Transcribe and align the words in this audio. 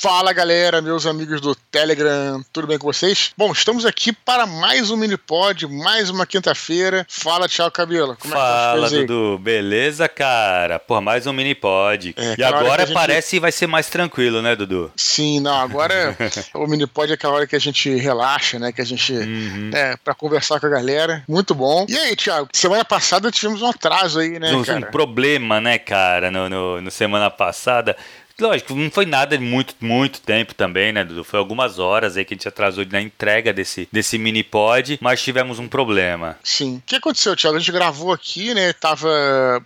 Fala 0.00 0.32
galera, 0.32 0.80
meus 0.80 1.06
amigos 1.06 1.40
do 1.40 1.56
Telegram, 1.56 2.40
tudo 2.52 2.68
bem 2.68 2.78
com 2.78 2.86
vocês? 2.86 3.32
Bom, 3.36 3.50
estamos 3.50 3.84
aqui 3.84 4.12
para 4.12 4.46
mais 4.46 4.92
um 4.92 4.96
Minipod, 4.96 5.66
mais 5.66 6.08
uma 6.08 6.24
quinta-feira. 6.24 7.04
Fala, 7.08 7.48
tchau, 7.48 7.68
Cabelo. 7.68 8.16
Como 8.16 8.32
Fala, 8.32 8.86
é 8.86 8.88
que 8.88 8.94
tá 8.94 9.00
Dudu. 9.00 9.38
Beleza, 9.38 10.08
cara? 10.08 10.78
Pô, 10.78 11.00
mais 11.00 11.26
um 11.26 11.32
Minipod. 11.32 12.14
É, 12.16 12.36
e 12.38 12.44
agora 12.44 12.86
gente... 12.86 12.94
parece 12.94 13.30
que 13.30 13.40
vai 13.40 13.50
ser 13.50 13.66
mais 13.66 13.88
tranquilo, 13.88 14.40
né, 14.40 14.54
Dudu? 14.54 14.92
Sim, 14.94 15.40
não, 15.40 15.56
agora 15.56 16.16
o 16.54 16.68
Minipod 16.68 17.10
é 17.10 17.14
aquela 17.14 17.34
hora 17.34 17.46
que 17.48 17.56
a 17.56 17.60
gente 17.60 17.92
relaxa, 17.96 18.56
né, 18.56 18.70
que 18.70 18.80
a 18.80 18.86
gente, 18.86 19.12
uhum. 19.12 19.70
é, 19.74 19.96
pra 19.96 20.14
conversar 20.14 20.60
com 20.60 20.66
a 20.66 20.70
galera. 20.70 21.24
Muito 21.26 21.56
bom. 21.56 21.86
E 21.88 21.98
aí, 21.98 22.14
Thiago, 22.14 22.48
semana 22.52 22.84
passada 22.84 23.32
tivemos 23.32 23.62
um 23.62 23.66
atraso 23.66 24.20
aí, 24.20 24.38
né, 24.38 24.52
cara? 24.64 24.78
Um 24.78 24.90
problema, 24.92 25.60
né, 25.60 25.76
cara, 25.76 26.30
no, 26.30 26.48
no, 26.48 26.80
no 26.82 26.90
semana 26.92 27.28
passada. 27.28 27.96
Lógico, 28.40 28.72
não 28.74 28.88
foi 28.88 29.04
nada 29.04 29.36
de 29.36 29.42
muito, 29.42 29.74
muito 29.80 30.20
tempo 30.20 30.54
também, 30.54 30.92
né, 30.92 31.04
Dudu? 31.04 31.24
Foi 31.24 31.40
algumas 31.40 31.80
horas 31.80 32.16
aí 32.16 32.24
que 32.24 32.34
a 32.34 32.36
gente 32.36 32.46
atrasou 32.46 32.86
na 32.88 33.00
entrega 33.00 33.52
desse, 33.52 33.88
desse 33.90 34.16
mini 34.16 34.44
pod, 34.44 34.96
mas 35.02 35.20
tivemos 35.20 35.58
um 35.58 35.66
problema. 35.66 36.36
Sim. 36.44 36.76
O 36.76 36.82
que 36.86 36.94
aconteceu, 36.94 37.34
Thiago? 37.34 37.56
A 37.56 37.58
gente 37.58 37.72
gravou 37.72 38.12
aqui, 38.12 38.54
né? 38.54 38.72
Tava. 38.72 39.08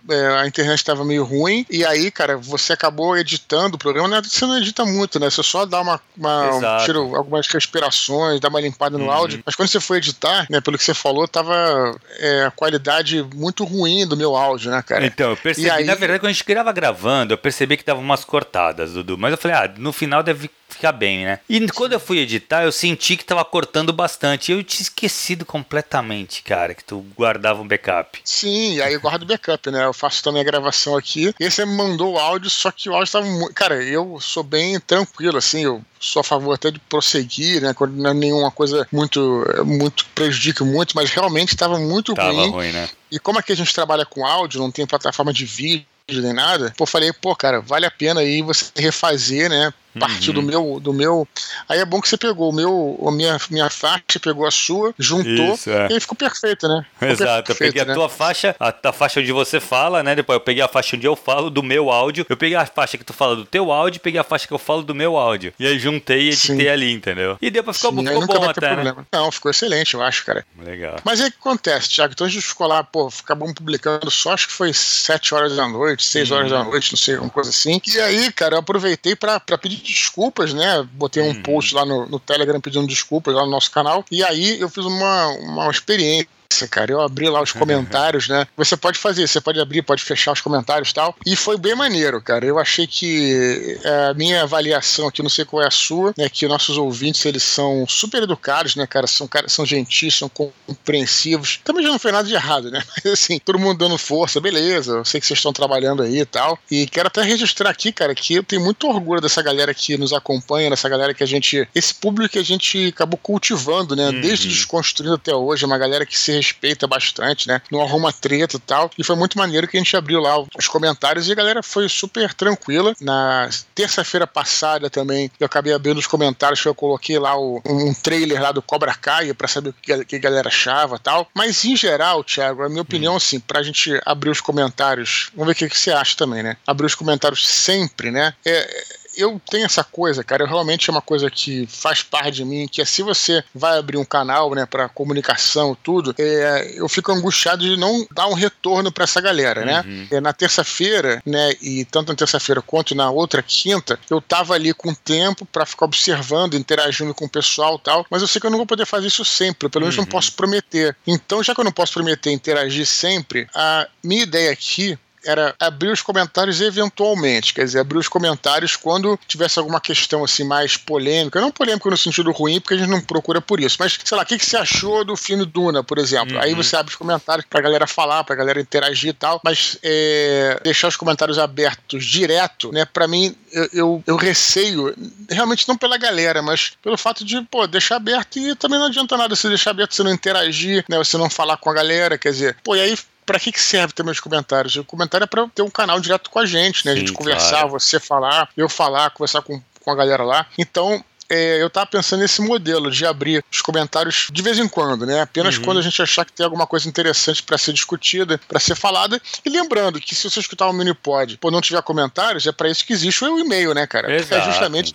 É, 0.09 0.27
a 0.41 0.47
internet 0.47 0.79
estava 0.79 1.05
meio 1.05 1.23
ruim. 1.23 1.63
E 1.69 1.85
aí, 1.85 2.09
cara, 2.09 2.35
você 2.35 2.73
acabou 2.73 3.15
editando 3.15 3.75
o 3.75 3.79
programa. 3.79 4.07
Né? 4.07 4.21
Você 4.23 4.43
não 4.45 4.57
edita 4.57 4.83
muito, 4.85 5.19
né? 5.19 5.29
Você 5.29 5.43
só 5.43 5.65
dá 5.65 5.79
uma. 5.79 6.01
uma 6.17 6.55
um, 6.55 6.85
tira 6.85 6.97
algumas 6.97 7.47
respirações, 7.47 8.39
dá 8.39 8.49
uma 8.49 8.59
limpada 8.59 8.97
no 8.97 9.05
uhum. 9.05 9.11
áudio. 9.11 9.43
Mas 9.45 9.55
quando 9.55 9.69
você 9.69 9.79
foi 9.79 9.97
editar, 9.97 10.47
né, 10.49 10.59
pelo 10.59 10.79
que 10.79 10.83
você 10.83 10.95
falou, 10.95 11.27
tava 11.27 11.95
é, 12.17 12.45
a 12.45 12.51
qualidade 12.51 13.23
muito 13.35 13.63
ruim 13.65 14.07
do 14.07 14.17
meu 14.17 14.35
áudio, 14.35 14.71
né, 14.71 14.81
cara? 14.81 15.05
Então, 15.05 15.29
eu 15.29 15.37
percebi. 15.37 15.69
Aí... 15.69 15.83
Na 15.83 15.93
verdade, 15.93 16.19
quando 16.19 16.29
a 16.29 16.33
gente 16.33 16.43
grava 16.43 16.71
gravando, 16.71 17.33
eu 17.33 17.37
percebi 17.37 17.77
que 17.77 17.85
dava 17.85 17.99
umas 17.99 18.25
cortadas 18.25 18.62
Dudu. 18.71 19.17
Mas 19.17 19.31
eu 19.31 19.37
falei, 19.37 19.57
ah, 19.57 19.73
no 19.77 19.91
final 19.91 20.23
deve 20.23 20.49
ficar 20.73 20.91
bem, 20.91 21.23
né? 21.23 21.39
E 21.47 21.65
quando 21.69 21.93
eu 21.93 21.99
fui 21.99 22.19
editar, 22.19 22.63
eu 22.63 22.71
senti 22.71 23.15
que 23.15 23.23
tava 23.23 23.45
cortando 23.45 23.93
bastante. 23.93 24.51
Eu 24.51 24.63
tinha 24.63 24.81
esquecido 24.81 25.45
completamente, 25.45 26.41
cara, 26.43 26.73
que 26.73 26.83
tu 26.83 27.05
guardava 27.15 27.61
um 27.61 27.67
backup. 27.67 28.19
Sim, 28.23 28.79
aí 28.81 28.93
eu 28.93 28.99
guardo 28.99 29.25
backup, 29.25 29.71
né? 29.71 29.85
Eu 29.85 29.93
faço 29.93 30.23
também 30.23 30.41
a 30.41 30.45
gravação 30.45 30.97
aqui. 30.97 31.33
E 31.39 31.43
aí 31.43 31.51
você 31.51 31.65
me 31.65 31.75
mandou 31.75 32.13
o 32.13 32.19
áudio, 32.19 32.49
só 32.49 32.71
que 32.71 32.89
o 32.89 32.93
áudio 32.93 33.11
tava 33.11 33.25
muito. 33.25 33.53
Cara, 33.53 33.81
eu 33.83 34.17
sou 34.19 34.43
bem 34.43 34.79
tranquilo, 34.79 35.37
assim, 35.37 35.63
eu 35.63 35.81
sou 35.99 36.19
a 36.19 36.23
favor 36.23 36.53
até 36.53 36.71
de 36.71 36.79
prosseguir, 36.79 37.61
né? 37.61 37.73
Quando 37.73 37.95
não 37.95 38.09
é 38.09 38.13
nenhuma 38.13 38.51
coisa 38.51 38.87
muito, 38.91 39.45
muito 39.65 40.05
prejudica 40.13 40.65
muito, 40.65 40.95
mas 40.95 41.09
realmente 41.11 41.49
estava 41.49 41.79
muito 41.79 42.13
tava 42.13 42.31
ruim. 42.31 42.49
ruim, 42.49 42.71
né? 42.71 42.89
E 43.11 43.19
como 43.19 43.39
aqui 43.39 43.51
a 43.51 43.55
gente 43.55 43.73
trabalha 43.73 44.05
com 44.05 44.25
áudio, 44.25 44.59
não 44.59 44.71
tem 44.71 44.87
plataforma 44.87 45.31
de 45.31 45.45
vídeo 45.45 45.85
nem 46.09 46.33
nada, 46.33 46.73
pô, 46.77 46.85
falei, 46.85 47.11
pô, 47.13 47.35
cara, 47.35 47.61
vale 47.61 47.85
a 47.85 47.91
pena 47.91 48.19
aí 48.19 48.41
você 48.41 48.65
refazer, 48.75 49.49
né? 49.49 49.73
Partiu 49.99 50.33
uhum. 50.33 50.41
do 50.41 50.45
meu 50.45 50.79
do 50.79 50.93
meu 50.93 51.27
aí 51.67 51.79
é 51.79 51.85
bom 51.85 52.01
que 52.01 52.09
você 52.09 52.17
pegou 52.17 52.49
o 52.49 52.53
meu 52.53 52.99
a 53.07 53.11
minha 53.11 53.37
minha 53.49 53.69
faixa 53.69 54.19
pegou 54.21 54.45
a 54.45 54.51
sua 54.51 54.93
juntou 54.97 55.53
Isso, 55.53 55.69
é. 55.69 55.87
e 55.89 55.93
aí 55.93 55.99
ficou 55.99 56.17
perfeito 56.17 56.67
né 56.67 56.85
ficou 56.93 57.09
exato 57.09 57.47
perfeito, 57.47 57.51
eu 57.51 57.67
peguei 57.67 57.85
né? 57.85 57.91
a 57.91 57.95
tua 57.95 58.09
faixa 58.09 58.55
a, 58.59 58.73
a, 58.89 58.93
faixa 58.93 59.19
onde 59.19 59.31
você 59.31 59.59
fala 59.59 60.01
né 60.01 60.15
depois 60.15 60.35
eu 60.35 60.41
peguei 60.41 60.63
a 60.63 60.67
faixa 60.67 60.95
onde 60.95 61.05
eu 61.05 61.15
falo 61.15 61.49
do 61.49 61.61
meu 61.61 61.91
áudio 61.91 62.25
eu 62.29 62.37
peguei 62.37 62.55
a 62.55 62.65
faixa 62.65 62.97
que 62.97 63.03
tu 63.03 63.13
fala 63.13 63.35
do 63.35 63.45
teu 63.45 63.71
áudio 63.71 64.01
peguei 64.01 64.19
a 64.19 64.23
faixa 64.23 64.47
que 64.47 64.53
eu 64.53 64.59
falo 64.59 64.83
do 64.83 64.95
meu 64.95 65.17
áudio 65.17 65.53
e 65.59 65.67
aí 65.67 65.77
juntei 65.77 66.23
e 66.23 66.29
editei 66.29 66.57
Sim. 66.57 66.67
ali 66.67 66.91
entendeu 66.91 67.37
e 67.41 67.51
deu 67.51 67.63
pra 67.63 67.73
ficar 67.73 67.89
Sim, 67.89 68.05
ficou 68.05 68.25
bom 68.25 68.49
até 68.49 68.75
né? 68.75 68.95
não 69.11 69.31
ficou 69.31 69.51
excelente 69.51 69.93
eu 69.93 70.01
acho 70.01 70.25
cara 70.25 70.45
legal 70.59 70.99
mas 71.03 71.21
aí 71.21 71.27
o 71.27 71.31
que 71.31 71.37
acontece 71.37 71.89
Thiago 71.89 72.13
então 72.13 72.25
a 72.25 72.29
gente 72.29 72.45
ficou 72.45 72.67
lá 72.67 72.83
pô 72.83 73.09
acabamos 73.23 73.53
publicando 73.53 74.09
só 74.09 74.33
acho 74.33 74.47
que 74.47 74.53
foi 74.53 74.73
7 74.73 75.35
horas 75.35 75.55
da 75.55 75.67
noite 75.67 76.03
6 76.03 76.31
horas 76.31 76.51
da 76.51 76.63
noite 76.63 76.91
não 76.91 76.97
sei 76.97 77.17
uma 77.17 77.29
coisa 77.29 77.49
assim 77.49 77.81
e 77.87 77.99
aí 77.99 78.31
cara 78.31 78.55
eu 78.55 78.59
aproveitei 78.59 79.15
para 79.15 79.39
pedir 79.57 79.82
desculpas 79.83 80.53
né? 80.53 80.87
Botei 80.93 81.21
um 81.21 81.27
uhum. 81.27 81.43
post 81.43 81.75
lá 81.75 81.85
no, 81.85 82.07
no 82.07 82.19
Telegram 82.19 82.59
pedindo 82.59 82.87
desculpas 82.87 83.33
lá 83.33 83.43
no 83.43 83.51
nosso 83.51 83.71
canal. 83.71 84.03
E 84.11 84.23
aí 84.23 84.59
eu 84.59 84.69
fiz 84.69 84.85
uma, 84.85 85.27
uma 85.39 85.69
experiência 85.69 86.27
cara. 86.67 86.91
Eu 86.91 87.01
abri 87.01 87.29
lá 87.29 87.41
os 87.41 87.51
comentários, 87.51 88.27
né? 88.27 88.47
Você 88.57 88.75
pode 88.77 88.97
fazer, 88.97 89.27
você 89.27 89.41
pode 89.41 89.59
abrir, 89.59 89.81
pode 89.81 90.03
fechar 90.03 90.31
os 90.31 90.41
comentários 90.41 90.89
e 90.89 90.93
tal. 90.93 91.15
E 91.25 91.35
foi 91.35 91.57
bem 91.57 91.75
maneiro, 91.75 92.21
cara. 92.21 92.45
Eu 92.45 92.59
achei 92.59 92.87
que 92.87 93.79
é, 93.83 94.07
a 94.09 94.13
minha 94.13 94.43
avaliação 94.43 95.07
aqui, 95.07 95.21
não 95.21 95.29
sei 95.29 95.45
qual 95.45 95.63
é 95.63 95.67
a 95.67 95.71
sua, 95.71 96.13
né? 96.17 96.29
Que 96.29 96.47
nossos 96.47 96.77
ouvintes, 96.77 97.25
eles 97.25 97.43
são 97.43 97.85
super 97.87 98.23
educados, 98.23 98.75
né, 98.75 98.85
cara? 98.85 99.07
São, 99.07 99.27
cara, 99.27 99.49
são 99.49 99.65
gentis, 99.65 100.15
são 100.15 100.29
compreensivos. 100.29 101.59
Também 101.63 101.83
já 101.83 101.89
não 101.89 101.99
foi 101.99 102.11
nada 102.11 102.27
de 102.27 102.33
errado, 102.33 102.69
né? 102.71 102.83
Mas 103.03 103.13
assim, 103.13 103.39
todo 103.39 103.59
mundo 103.59 103.77
dando 103.77 103.97
força, 103.97 104.39
beleza. 104.39 104.93
Eu 104.93 105.05
sei 105.05 105.19
que 105.19 105.27
vocês 105.27 105.39
estão 105.39 105.53
trabalhando 105.53 106.03
aí 106.03 106.19
e 106.19 106.25
tal. 106.25 106.57
E 106.69 106.85
quero 106.87 107.07
até 107.07 107.21
registrar 107.21 107.69
aqui, 107.69 107.91
cara, 107.91 108.13
que 108.13 108.35
eu 108.35 108.43
tenho 108.43 108.61
muito 108.61 108.87
orgulho 108.87 109.21
dessa 109.21 109.41
galera 109.41 109.73
que 109.73 109.97
nos 109.97 110.13
acompanha, 110.13 110.69
dessa 110.69 110.89
galera 110.89 111.13
que 111.13 111.23
a 111.23 111.27
gente. 111.27 111.67
Esse 111.73 111.93
público 111.93 112.33
que 112.33 112.39
a 112.39 112.43
gente 112.43 112.87
acabou 112.87 113.17
cultivando, 113.17 113.95
né? 113.95 114.09
Uhum. 114.09 114.21
Desde 114.21 114.47
desconstruindo 114.47 115.15
até 115.15 115.35
hoje. 115.35 115.63
É 115.63 115.67
uma 115.67 115.77
galera 115.77 116.05
que 116.05 116.17
se 116.17 116.31
respeita 116.43 116.85
bastante, 116.85 117.47
né? 117.47 117.61
Não 117.71 117.81
arruma 117.81 118.11
treta 118.11 118.57
e 118.57 118.59
tal. 118.59 118.91
E 118.97 119.03
foi 119.03 119.15
muito 119.15 119.37
maneiro 119.37 119.67
que 119.67 119.77
a 119.77 119.79
gente 119.79 119.95
abriu 119.95 120.19
lá 120.19 120.43
os 120.57 120.67
comentários 120.67 121.27
e 121.27 121.31
a 121.31 121.35
galera 121.35 121.63
foi 121.63 121.87
super 121.87 122.33
tranquila. 122.33 122.93
Na 122.99 123.49
terça-feira 123.73 124.27
passada 124.27 124.89
também, 124.89 125.31
eu 125.39 125.45
acabei 125.45 125.73
abrindo 125.73 125.97
os 125.97 126.07
comentários 126.07 126.63
eu 126.65 126.75
coloquei 126.75 127.19
lá 127.19 127.37
o, 127.37 127.61
um 127.65 127.93
trailer 127.93 128.41
lá 128.41 128.51
do 128.51 128.61
Cobra 128.61 128.93
Kai 128.93 129.33
para 129.33 129.47
saber 129.47 129.69
o 129.69 129.73
que, 129.73 130.05
que 130.05 130.15
a 130.15 130.19
galera 130.19 130.47
achava 130.47 130.99
tal. 130.99 131.27
Mas 131.33 131.63
em 131.65 131.75
geral, 131.75 132.23
Thiago, 132.23 132.63
a 132.63 132.69
minha 132.69 132.81
opinião, 132.81 133.15
assim, 133.15 133.39
pra 133.39 133.63
gente 133.63 133.99
abrir 134.05 134.29
os 134.29 134.41
comentários, 134.41 135.29
vamos 135.35 135.47
ver 135.47 135.53
o 135.53 135.55
que, 135.55 135.69
que 135.69 135.77
você 135.77 135.91
acha 135.91 136.15
também, 136.15 136.43
né? 136.43 136.57
Abrir 136.65 136.85
os 136.85 136.95
comentários 136.95 137.47
sempre, 137.47 138.11
né? 138.11 138.33
É, 138.45 138.85
eu 139.15 139.41
tenho 139.49 139.65
essa 139.65 139.83
coisa, 139.83 140.23
cara, 140.23 140.43
eu 140.43 140.47
realmente 140.47 140.89
é 140.89 140.91
uma 140.91 141.01
coisa 141.01 141.29
que 141.29 141.67
faz 141.67 142.01
parte 142.03 142.35
de 142.35 142.45
mim, 142.45 142.67
que 142.67 142.81
é 142.81 142.85
se 142.85 143.01
você 143.01 143.43
vai 143.53 143.77
abrir 143.77 143.97
um 143.97 144.05
canal, 144.05 144.53
né, 144.53 144.65
para 144.65 144.89
comunicação 144.89 145.75
tudo, 145.81 146.13
é, 146.17 146.73
eu 146.75 146.87
fico 146.89 147.11
angustiado 147.11 147.63
de 147.63 147.77
não 147.77 148.05
dar 148.11 148.27
um 148.27 148.33
retorno 148.33 148.91
para 148.91 149.03
essa 149.03 149.21
galera, 149.21 149.65
né? 149.65 149.81
uhum. 149.85 149.91
né? 149.91 150.07
É, 150.11 150.21
na 150.21 150.33
terça-feira, 150.33 151.21
né, 151.25 151.53
e 151.61 151.85
tanto 151.85 152.09
na 152.09 152.15
terça-feira 152.15 152.61
quanto 152.61 152.95
na 152.95 153.09
outra 153.09 153.41
quinta, 153.41 153.99
eu 154.09 154.21
tava 154.21 154.53
ali 154.53 154.73
com 154.73 154.93
tempo 154.93 155.45
para 155.45 155.65
ficar 155.65 155.85
observando, 155.85 156.55
interagindo 156.55 157.13
com 157.13 157.25
o 157.25 157.29
pessoal 157.29 157.77
tal, 157.79 158.05
mas 158.09 158.21
eu 158.21 158.27
sei 158.27 158.39
que 158.39 158.47
eu 158.47 158.51
não 158.51 158.57
vou 158.57 158.67
poder 158.67 158.85
fazer 158.85 159.07
isso 159.07 159.25
sempre, 159.25 159.69
pelo 159.69 159.83
menos 159.83 159.97
uhum. 159.97 160.03
não 160.03 160.09
posso 160.09 160.33
prometer. 160.33 160.95
Então, 161.05 161.43
já 161.43 161.53
que 161.53 161.59
eu 161.59 161.65
não 161.65 161.71
posso 161.71 161.93
prometer 161.93 162.31
interagir 162.31 162.85
sempre, 162.85 163.47
a 163.53 163.87
minha 164.03 164.23
ideia 164.23 164.51
aqui 164.51 164.97
era 165.25 165.55
abrir 165.59 165.89
os 165.89 166.01
comentários 166.01 166.61
eventualmente, 166.61 167.53
quer 167.53 167.65
dizer, 167.65 167.79
abrir 167.79 167.97
os 167.97 168.07
comentários 168.07 168.75
quando 168.75 169.19
tivesse 169.27 169.59
alguma 169.59 169.79
questão 169.79 170.23
assim 170.23 170.43
mais 170.43 170.77
polêmica, 170.77 171.41
não 171.41 171.51
polêmica 171.51 171.89
no 171.89 171.97
sentido 171.97 172.31
ruim, 172.31 172.59
porque 172.59 172.75
a 172.75 172.77
gente 172.77 172.89
não 172.89 173.01
procura 173.01 173.41
por 173.41 173.59
isso, 173.59 173.77
mas 173.79 173.97
sei 174.03 174.17
lá, 174.17 174.23
o 174.23 174.25
que, 174.25 174.37
que 174.37 174.45
você 174.45 174.57
achou 174.57 175.03
do 175.03 175.15
filme 175.15 175.45
Duna, 175.45 175.83
por 175.83 175.97
exemplo? 175.97 176.35
Uhum. 176.35 176.41
Aí 176.41 176.53
você 176.53 176.75
abre 176.75 176.91
os 176.91 176.97
comentários 176.97 177.45
pra 177.49 177.61
galera 177.61 177.87
falar, 177.87 178.23
pra 178.23 178.35
galera 178.35 178.59
interagir 178.59 179.11
e 179.11 179.13
tal, 179.13 179.39
mas 179.43 179.77
é, 179.81 180.59
deixar 180.63 180.87
os 180.87 180.97
comentários 180.97 181.39
abertos 181.39 182.05
direto, 182.05 182.71
né, 182.71 182.85
pra 182.85 183.07
mim, 183.07 183.35
eu, 183.51 183.69
eu, 183.73 184.03
eu, 184.07 184.15
receio, 184.15 184.93
realmente 185.29 185.67
não 185.67 185.77
pela 185.77 185.97
galera, 185.97 186.41
mas 186.41 186.73
pelo 186.81 186.97
fato 186.97 187.23
de, 187.23 187.41
pô, 187.43 187.67
deixar 187.67 187.97
aberto 187.97 188.39
e 188.39 188.55
também 188.55 188.79
não 188.79 188.87
adianta 188.87 189.17
nada 189.17 189.35
você 189.35 189.47
deixar 189.47 189.71
aberto, 189.71 189.93
você 189.93 190.03
não 190.03 190.11
interagir, 190.11 190.83
né, 190.89 190.97
você 190.97 191.17
não 191.17 191.29
falar 191.29 191.57
com 191.57 191.69
a 191.69 191.73
galera, 191.73 192.17
quer 192.17 192.31
dizer, 192.31 192.57
pô, 192.63 192.75
e 192.75 192.81
aí 192.81 192.97
para 193.25 193.39
que, 193.39 193.51
que 193.51 193.59
serve 193.59 193.93
também 193.93 194.11
os 194.11 194.19
comentários? 194.19 194.75
O 194.75 194.83
comentário 194.83 195.25
é 195.25 195.27
para 195.27 195.47
ter 195.47 195.61
um 195.61 195.69
canal 195.69 195.99
direto 195.99 196.29
com 196.29 196.39
a 196.39 196.45
gente, 196.45 196.85
né? 196.85 196.93
Sim, 196.93 196.97
a 196.97 196.99
gente 196.99 197.13
conversar, 197.13 197.49
claro. 197.49 197.69
você 197.69 197.99
falar, 197.99 198.49
eu 198.55 198.69
falar, 198.69 199.09
conversar 199.11 199.41
com, 199.41 199.61
com 199.81 199.91
a 199.91 199.95
galera 199.95 200.23
lá. 200.23 200.45
Então, 200.57 201.03
é, 201.33 201.61
eu 201.61 201.67
estava 201.67 201.87
pensando 201.87 202.19
nesse 202.19 202.41
modelo 202.41 202.91
de 202.91 203.05
abrir 203.05 203.43
os 203.51 203.61
comentários 203.61 204.27
de 204.31 204.41
vez 204.41 204.59
em 204.59 204.67
quando, 204.67 205.05
né? 205.05 205.21
Apenas 205.21 205.57
uhum. 205.57 205.63
quando 205.63 205.79
a 205.79 205.81
gente 205.81 205.99
achar 205.99 206.23
que 206.23 206.31
tem 206.31 206.43
alguma 206.43 206.67
coisa 206.67 206.87
interessante 206.87 207.41
para 207.41 207.57
ser 207.57 207.73
discutida, 207.73 208.39
para 208.47 208.59
ser 208.59 208.75
falada. 208.75 209.19
E 209.43 209.49
lembrando 209.49 209.99
que 209.99 210.13
se 210.13 210.29
você 210.29 210.39
escutar 210.39 210.67
o 210.67 210.73
Minipod 210.73 211.39
e 211.43 211.51
não 211.51 211.61
tiver 211.61 211.81
comentários, 211.81 212.45
é 212.45 212.51
para 212.51 212.69
isso 212.69 212.85
que 212.85 212.93
existe 212.93 213.25
o 213.25 213.39
e-mail, 213.39 213.73
né, 213.73 213.87
cara? 213.87 214.13
Exato, 214.13 214.35
é 214.35 214.51
justamente 214.51 214.93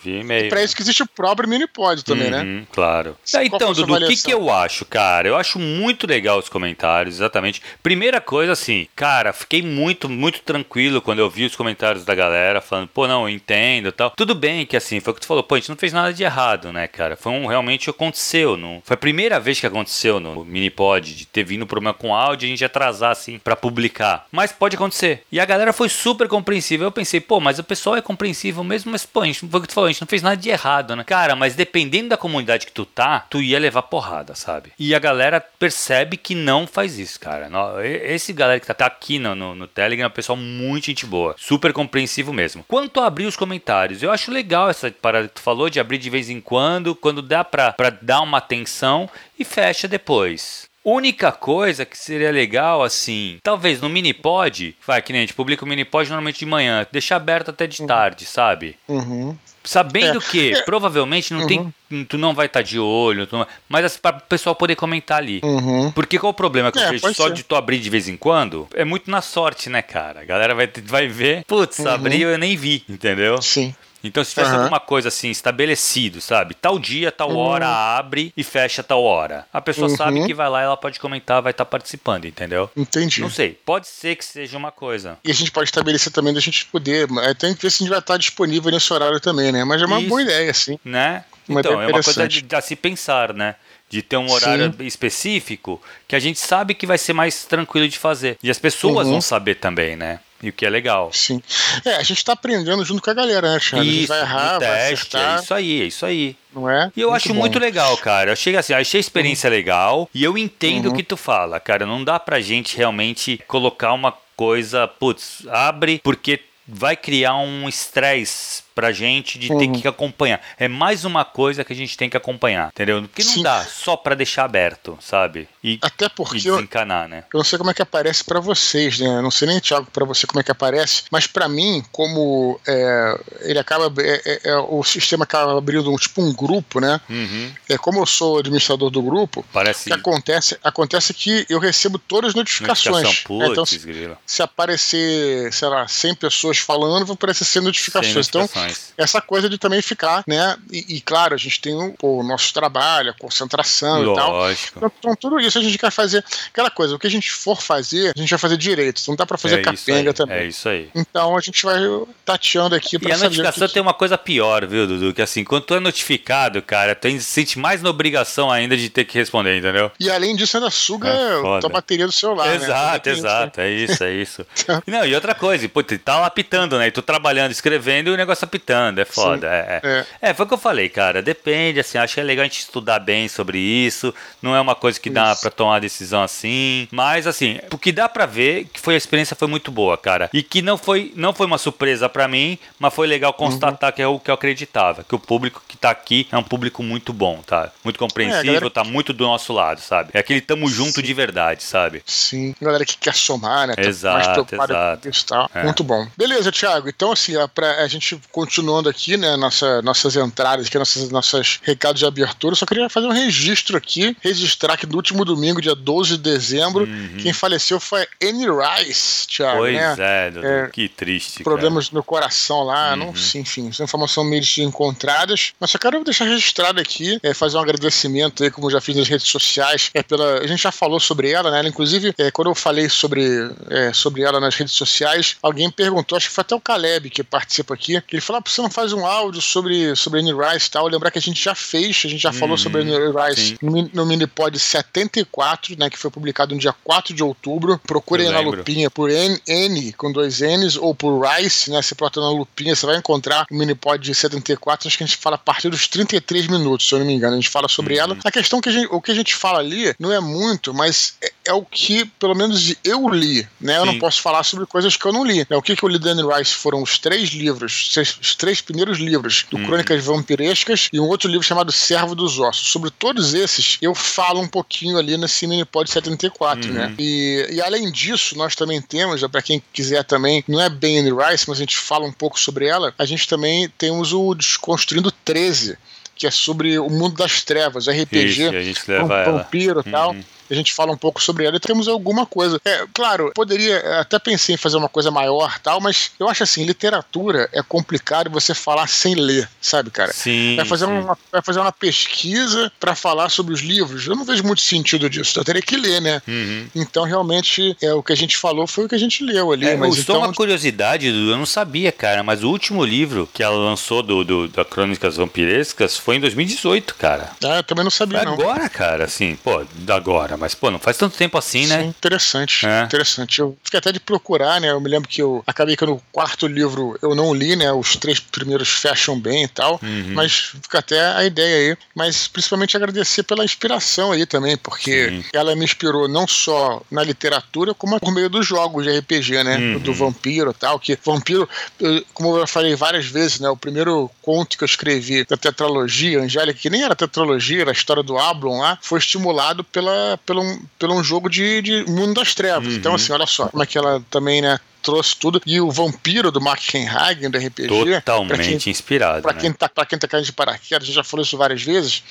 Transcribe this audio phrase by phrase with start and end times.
[0.49, 2.39] para isso que existe o próprio Minipod também, né?
[2.39, 2.67] uhum, né?
[2.73, 3.17] Claro.
[3.35, 5.27] É, então, Dudu, o que, que eu acho, cara?
[5.27, 7.61] Eu acho muito legal os comentários, exatamente.
[7.83, 12.61] Primeira coisa, assim, cara, fiquei muito, muito tranquilo quando eu vi os comentários da galera
[12.61, 14.11] falando, pô, não, eu entendo tal.
[14.11, 16.13] Tudo bem que, assim, foi o que tu falou, pô, a gente não fez nada
[16.13, 17.17] de errado, né, cara?
[17.17, 18.57] Foi um realmente aconteceu.
[18.57, 22.47] Não, foi a primeira vez que aconteceu no Minipod de ter vindo problema com áudio
[22.47, 24.27] e a gente atrasar assim para publicar.
[24.31, 25.23] Mas pode acontecer.
[25.31, 26.87] E a galera foi super compreensível.
[26.87, 29.63] Eu pensei, pô, mas o pessoal é compreensível mesmo, mas pô, a gente, foi o
[29.63, 31.05] que tu falou, a gente não fez nada de errado, né?
[31.05, 34.73] Cara, mas dependendo da comunidade que tu tá, tu ia levar porrada, sabe?
[34.79, 37.49] E a galera percebe que não faz isso, cara.
[37.85, 41.35] Esse galera que tá aqui no, no, no Telegram é um pessoal muito gente boa.
[41.39, 42.65] Super compreensivo mesmo.
[42.67, 45.99] Quanto a abrir os comentários, eu acho legal essa parada que tu falou de abrir
[45.99, 49.09] de vez em quando, quando dá pra, pra dar uma atenção
[49.39, 50.69] e fecha depois.
[50.85, 55.65] Única coisa que seria legal, assim, talvez no Minipod, vai, que nem a gente publica
[55.65, 57.87] o Minipod normalmente de manhã, deixar aberto até de uhum.
[57.87, 58.75] tarde, sabe?
[58.89, 59.37] Uhum.
[59.63, 60.23] Sabendo é.
[60.23, 61.47] que provavelmente não uhum.
[61.91, 64.77] tem, tu não vai estar tá de olho, não, mas assim, para o pessoal poder
[64.77, 65.41] comentar ali.
[65.43, 65.93] Uhum.
[65.93, 67.35] Porque qual o problema que é, eu vejo só ser.
[67.35, 68.67] de tu abrir de vez em quando?
[68.73, 70.23] É muito na sorte, né, cara?
[70.23, 71.89] A galera vai, vai ver, putz, uhum.
[71.89, 73.43] abriu eu nem vi, entendeu?
[73.43, 73.75] Sim.
[74.03, 74.61] Então, se tivesse uhum.
[74.61, 76.55] alguma coisa assim, estabelecido, sabe?
[76.55, 77.37] Tal dia, tal uhum.
[77.37, 79.47] hora, abre e fecha tal hora.
[79.53, 79.97] A pessoa uhum.
[79.97, 82.71] sabe que vai lá, ela pode comentar, vai estar tá participando, entendeu?
[82.77, 83.21] Entendi.
[83.21, 85.19] Não sei, pode ser que seja uma coisa.
[85.25, 87.09] E a gente pode estabelecer também da gente poder.
[87.39, 89.65] Tem que ver se a gente vai estar disponível nesse horário também, né?
[89.65, 90.09] Mas é uma Isso.
[90.09, 90.79] boa ideia, sim.
[90.85, 91.25] Né?
[91.49, 93.57] Então, é uma coisa de, a se pensar, né?
[93.89, 94.87] de ter um horário Sim.
[94.87, 98.37] específico que a gente sabe que vai ser mais tranquilo de fazer.
[98.43, 99.13] E as pessoas uhum.
[99.15, 100.21] vão saber também, né?
[100.43, 101.11] E o que é legal.
[101.13, 101.43] Sim.
[101.85, 103.85] É, a gente tá aprendendo junto com a galera, né, Thiago?
[103.85, 105.39] Isso, a gente vai errar, teste, vai é acertar.
[105.39, 106.37] É isso aí, é isso aí.
[106.55, 106.93] Não é?
[106.97, 107.41] E eu muito acho bom.
[107.41, 108.31] muito legal, cara.
[108.31, 109.57] Eu chego assim, achei a experiência uhum.
[109.57, 110.93] legal e eu entendo uhum.
[110.93, 111.85] o que tu fala, cara.
[111.85, 118.63] Não dá pra gente realmente colocar uma coisa, putz, abre porque vai criar um estresse
[118.79, 119.59] pra gente de uhum.
[119.59, 120.41] ter que acompanhar.
[120.57, 123.03] É mais uma coisa que a gente tem que acompanhar, entendeu?
[123.03, 123.43] Porque não Sim.
[123.43, 125.49] dá só para deixar aberto, sabe?
[125.65, 127.25] E, Até porque e desencanar, eu, né?
[127.35, 129.09] Eu não sei como é que aparece para vocês, né?
[129.09, 132.61] Eu não sei nem, Thiago, para você como é que aparece, mas para mim, como
[132.69, 133.93] é, ele acaba.
[134.01, 137.01] É, é, é, o sistema acaba abrindo um, tipo um grupo, né?
[137.11, 137.51] Uhum.
[137.69, 139.91] É, como eu sou administrador do grupo, Parece...
[139.91, 143.03] o que acontece, acontece que eu recebo todas as notificações.
[143.03, 143.81] Notificação, então, se,
[144.25, 148.13] se, aparecer, sei lá, 100 pessoas falando, vão aparecer 100 notificações.
[148.13, 148.55] 100 notificações.
[148.55, 150.57] Então, essa coisa de também ficar, né?
[150.71, 154.79] E, e claro, a gente tem o, o, nosso trabalho, a concentração Lógico.
[154.79, 154.89] e tal.
[154.89, 156.25] Então, então, tudo isso a gente quer fazer.
[156.51, 159.03] Aquela coisa, o que a gente for fazer, a gente vai fazer direito.
[159.09, 160.39] Não dá para fazer é capenga também.
[160.39, 160.89] É isso aí.
[160.95, 161.79] Então a gente vai
[162.25, 163.75] tateando aqui pra E a notificação que...
[163.75, 165.15] tem uma coisa pior, viu, Dudu?
[165.15, 168.89] Que assim, quando tu é notificado, cara, tu se sente mais na obrigação ainda de
[168.91, 169.91] ter que responder, entendeu?
[169.99, 172.55] E além disso, ainda suga é a bateria do celular.
[172.55, 173.15] Exato, né?
[173.15, 173.61] exato.
[173.61, 174.47] É isso, é isso.
[174.87, 176.89] Não, e outra coisa, pô, tu tá lá apitando, né?
[176.89, 178.45] E tu trabalhando, escrevendo e o negócio
[179.03, 179.47] É foda.
[179.47, 180.07] É, é.
[180.31, 181.23] é, foi o que eu falei, cara.
[181.23, 184.15] Depende, assim, acho que é legal a gente estudar bem sobre isso.
[184.43, 186.89] Não é uma coisa que dá para tomar decisão assim.
[186.91, 190.31] Mas, assim, o que dá para ver que foi a experiência foi muito boa, cara.
[190.33, 193.97] E que não foi, não foi uma surpresa para mim, mas foi legal constatar uhum.
[193.97, 195.05] que é o que eu acreditava.
[195.05, 197.71] Que o público que tá aqui é um público muito bom, tá?
[197.85, 198.71] Muito compreensível, é, galera...
[198.71, 200.11] tá muito do nosso lado, sabe?
[200.15, 201.03] É aquele tamo junto Sim.
[201.03, 202.03] de verdade, sabe?
[202.07, 202.55] Sim.
[202.61, 203.75] Galera que quer somar, né?
[203.75, 205.09] Tá exato, exato.
[205.09, 205.27] Isso?
[205.55, 205.63] É.
[205.63, 206.07] Muito bom.
[206.17, 206.89] Beleza, Thiago.
[206.89, 209.37] Então, assim, pra a gente continuando aqui, né?
[209.37, 212.55] Nossa, nossas entradas aqui, nossas, nossos recados de abertura.
[212.55, 216.85] só queria fazer um registro aqui, registrar que no último domingo, dia 12 de dezembro,
[216.85, 217.17] uhum.
[217.21, 219.59] quem faleceu foi Annie Rice, Thiago.
[219.59, 219.97] Pois né?
[219.99, 221.43] é, Dudu, é, que triste.
[221.43, 221.99] Problemas cara.
[221.99, 222.97] no coração lá, uhum.
[222.97, 225.53] não, enfim, são informações meio encontradas.
[225.59, 229.09] Mas só quero deixar registrado aqui, é, fazer um agradecimento aí, como já fiz nas
[229.09, 229.91] redes sociais.
[229.93, 231.69] É, pela, a gente já falou sobre ela, né?
[231.69, 236.29] Inclusive, é, quando eu falei sobre, é, sobre ela nas redes sociais, alguém perguntou, acho
[236.29, 238.93] que foi até o Caleb que participa aqui, que ele falou: ah, você não faz
[238.93, 240.87] um áudio sobre, sobre Annie Rice e tal?
[240.87, 244.07] Lembrar que a gente já fez, a gente já falou sobre Annie Rice no, no
[244.07, 245.89] Minipod 74, né?
[245.89, 247.79] Que foi publicado no dia 4 de outubro.
[247.87, 251.81] Procurem na lupinha por N, N com dois N's ou por Rice, né?
[251.81, 254.89] Você bota na lupinha, você vai encontrar o Minipod 74.
[254.89, 257.33] Acho que a gente fala a partir dos 33 minutos, se eu não me engano.
[257.35, 258.01] A gente fala sobre uhum.
[258.01, 258.19] ela.
[258.25, 261.15] A questão que a gente, o que a gente fala ali não é muito, mas
[261.23, 263.75] é, é o que, pelo menos, eu li, né?
[263.75, 263.79] Sim.
[263.79, 265.47] Eu não posso falar sobre coisas que eu não li.
[265.49, 265.57] Né?
[265.57, 267.89] O que, que eu li da Anne Rice foram os três livros,
[268.21, 269.67] os três primeiros livros do uhum.
[269.67, 272.69] Crônicas Vampirescas e um outro livro chamado Servo dos Ossos.
[272.69, 276.85] Sobre todos esses, eu falo um pouquinho ali nesse Minipod 74, né?
[276.85, 276.89] uhum.
[276.89, 276.95] né?
[276.99, 281.11] E, e além disso, nós também temos, para quem quiser também, não é bem Anne
[281.11, 285.13] Rice, mas a gente fala um pouco sobre ela, a gente também temos o Desconstruindo
[285.25, 285.79] 13,
[286.17, 290.13] que é sobre o mundo das trevas, RPG, Isso, vampiro e tal.
[290.13, 290.25] Uhum.
[290.51, 292.61] A gente fala um pouco sobre ela e temos alguma coisa.
[292.65, 296.65] É, claro, poderia, até pensei em fazer uma coisa maior tal, mas eu acho assim,
[296.65, 300.13] literatura é complicado você falar sem ler, sabe, cara?
[300.13, 300.57] Sim.
[300.57, 300.93] Vai fazer, sim.
[300.93, 304.07] Uma, vai fazer uma pesquisa para falar sobre os livros.
[304.07, 305.39] Eu não vejo muito sentido disso.
[305.39, 306.23] Eu teria que ler, né?
[306.27, 306.69] Uhum.
[306.75, 309.67] Então, realmente, é, o que a gente falou foi o que a gente leu ali.
[309.67, 313.43] É, mas só então, uma curiosidade, eu não sabia, cara, mas o último livro que
[313.43, 317.31] ela lançou do, do da Crônicas Vampirescas foi em 2018, cara.
[317.45, 318.33] Ah, eu também não sabia, não.
[318.35, 321.83] agora, cara, assim, pô, agora, mas pô, não faz tanto tempo assim, né?
[321.83, 322.83] Sim, interessante, É.
[322.85, 323.39] interessante.
[323.41, 324.71] Eu fiquei até de procurar, né?
[324.71, 327.73] Eu me lembro que eu acabei que no quarto livro eu não li, né?
[327.73, 330.13] Os três primeiros fecham bem e tal, Uhum.
[330.15, 331.77] mas fica até a ideia aí.
[331.95, 335.25] Mas principalmente agradecer pela inspiração aí também, porque Sim.
[335.33, 339.57] ela me inspirou não só na literatura, como por meio dos jogos de RPG, né?
[339.59, 339.79] Uhum.
[339.81, 341.49] Do vampiro e tal, que vampiro,
[341.81, 343.49] eu- como eu já falei várias vezes, né?
[343.51, 347.73] O primeiro conto que eu escrevi da tetralogia Angélica, que nem era tetralogia, era a
[347.73, 352.15] história do Ablon lá, foi estimulado pela, pelo, um- pelo um jogo de, de Mundo
[352.15, 352.75] das Trevas.
[352.75, 354.61] Então, assim, olha só, como é que ela também, né?
[354.83, 355.41] Trouxe tudo.
[355.45, 357.69] E o vampiro do Mark Henhagen, do RPG.
[358.01, 359.41] Totalmente quem- inspirado, Pra né?
[359.41, 362.03] quem, tá, pra quem tá caindo de paraquedas, a gente já falou isso várias vezes,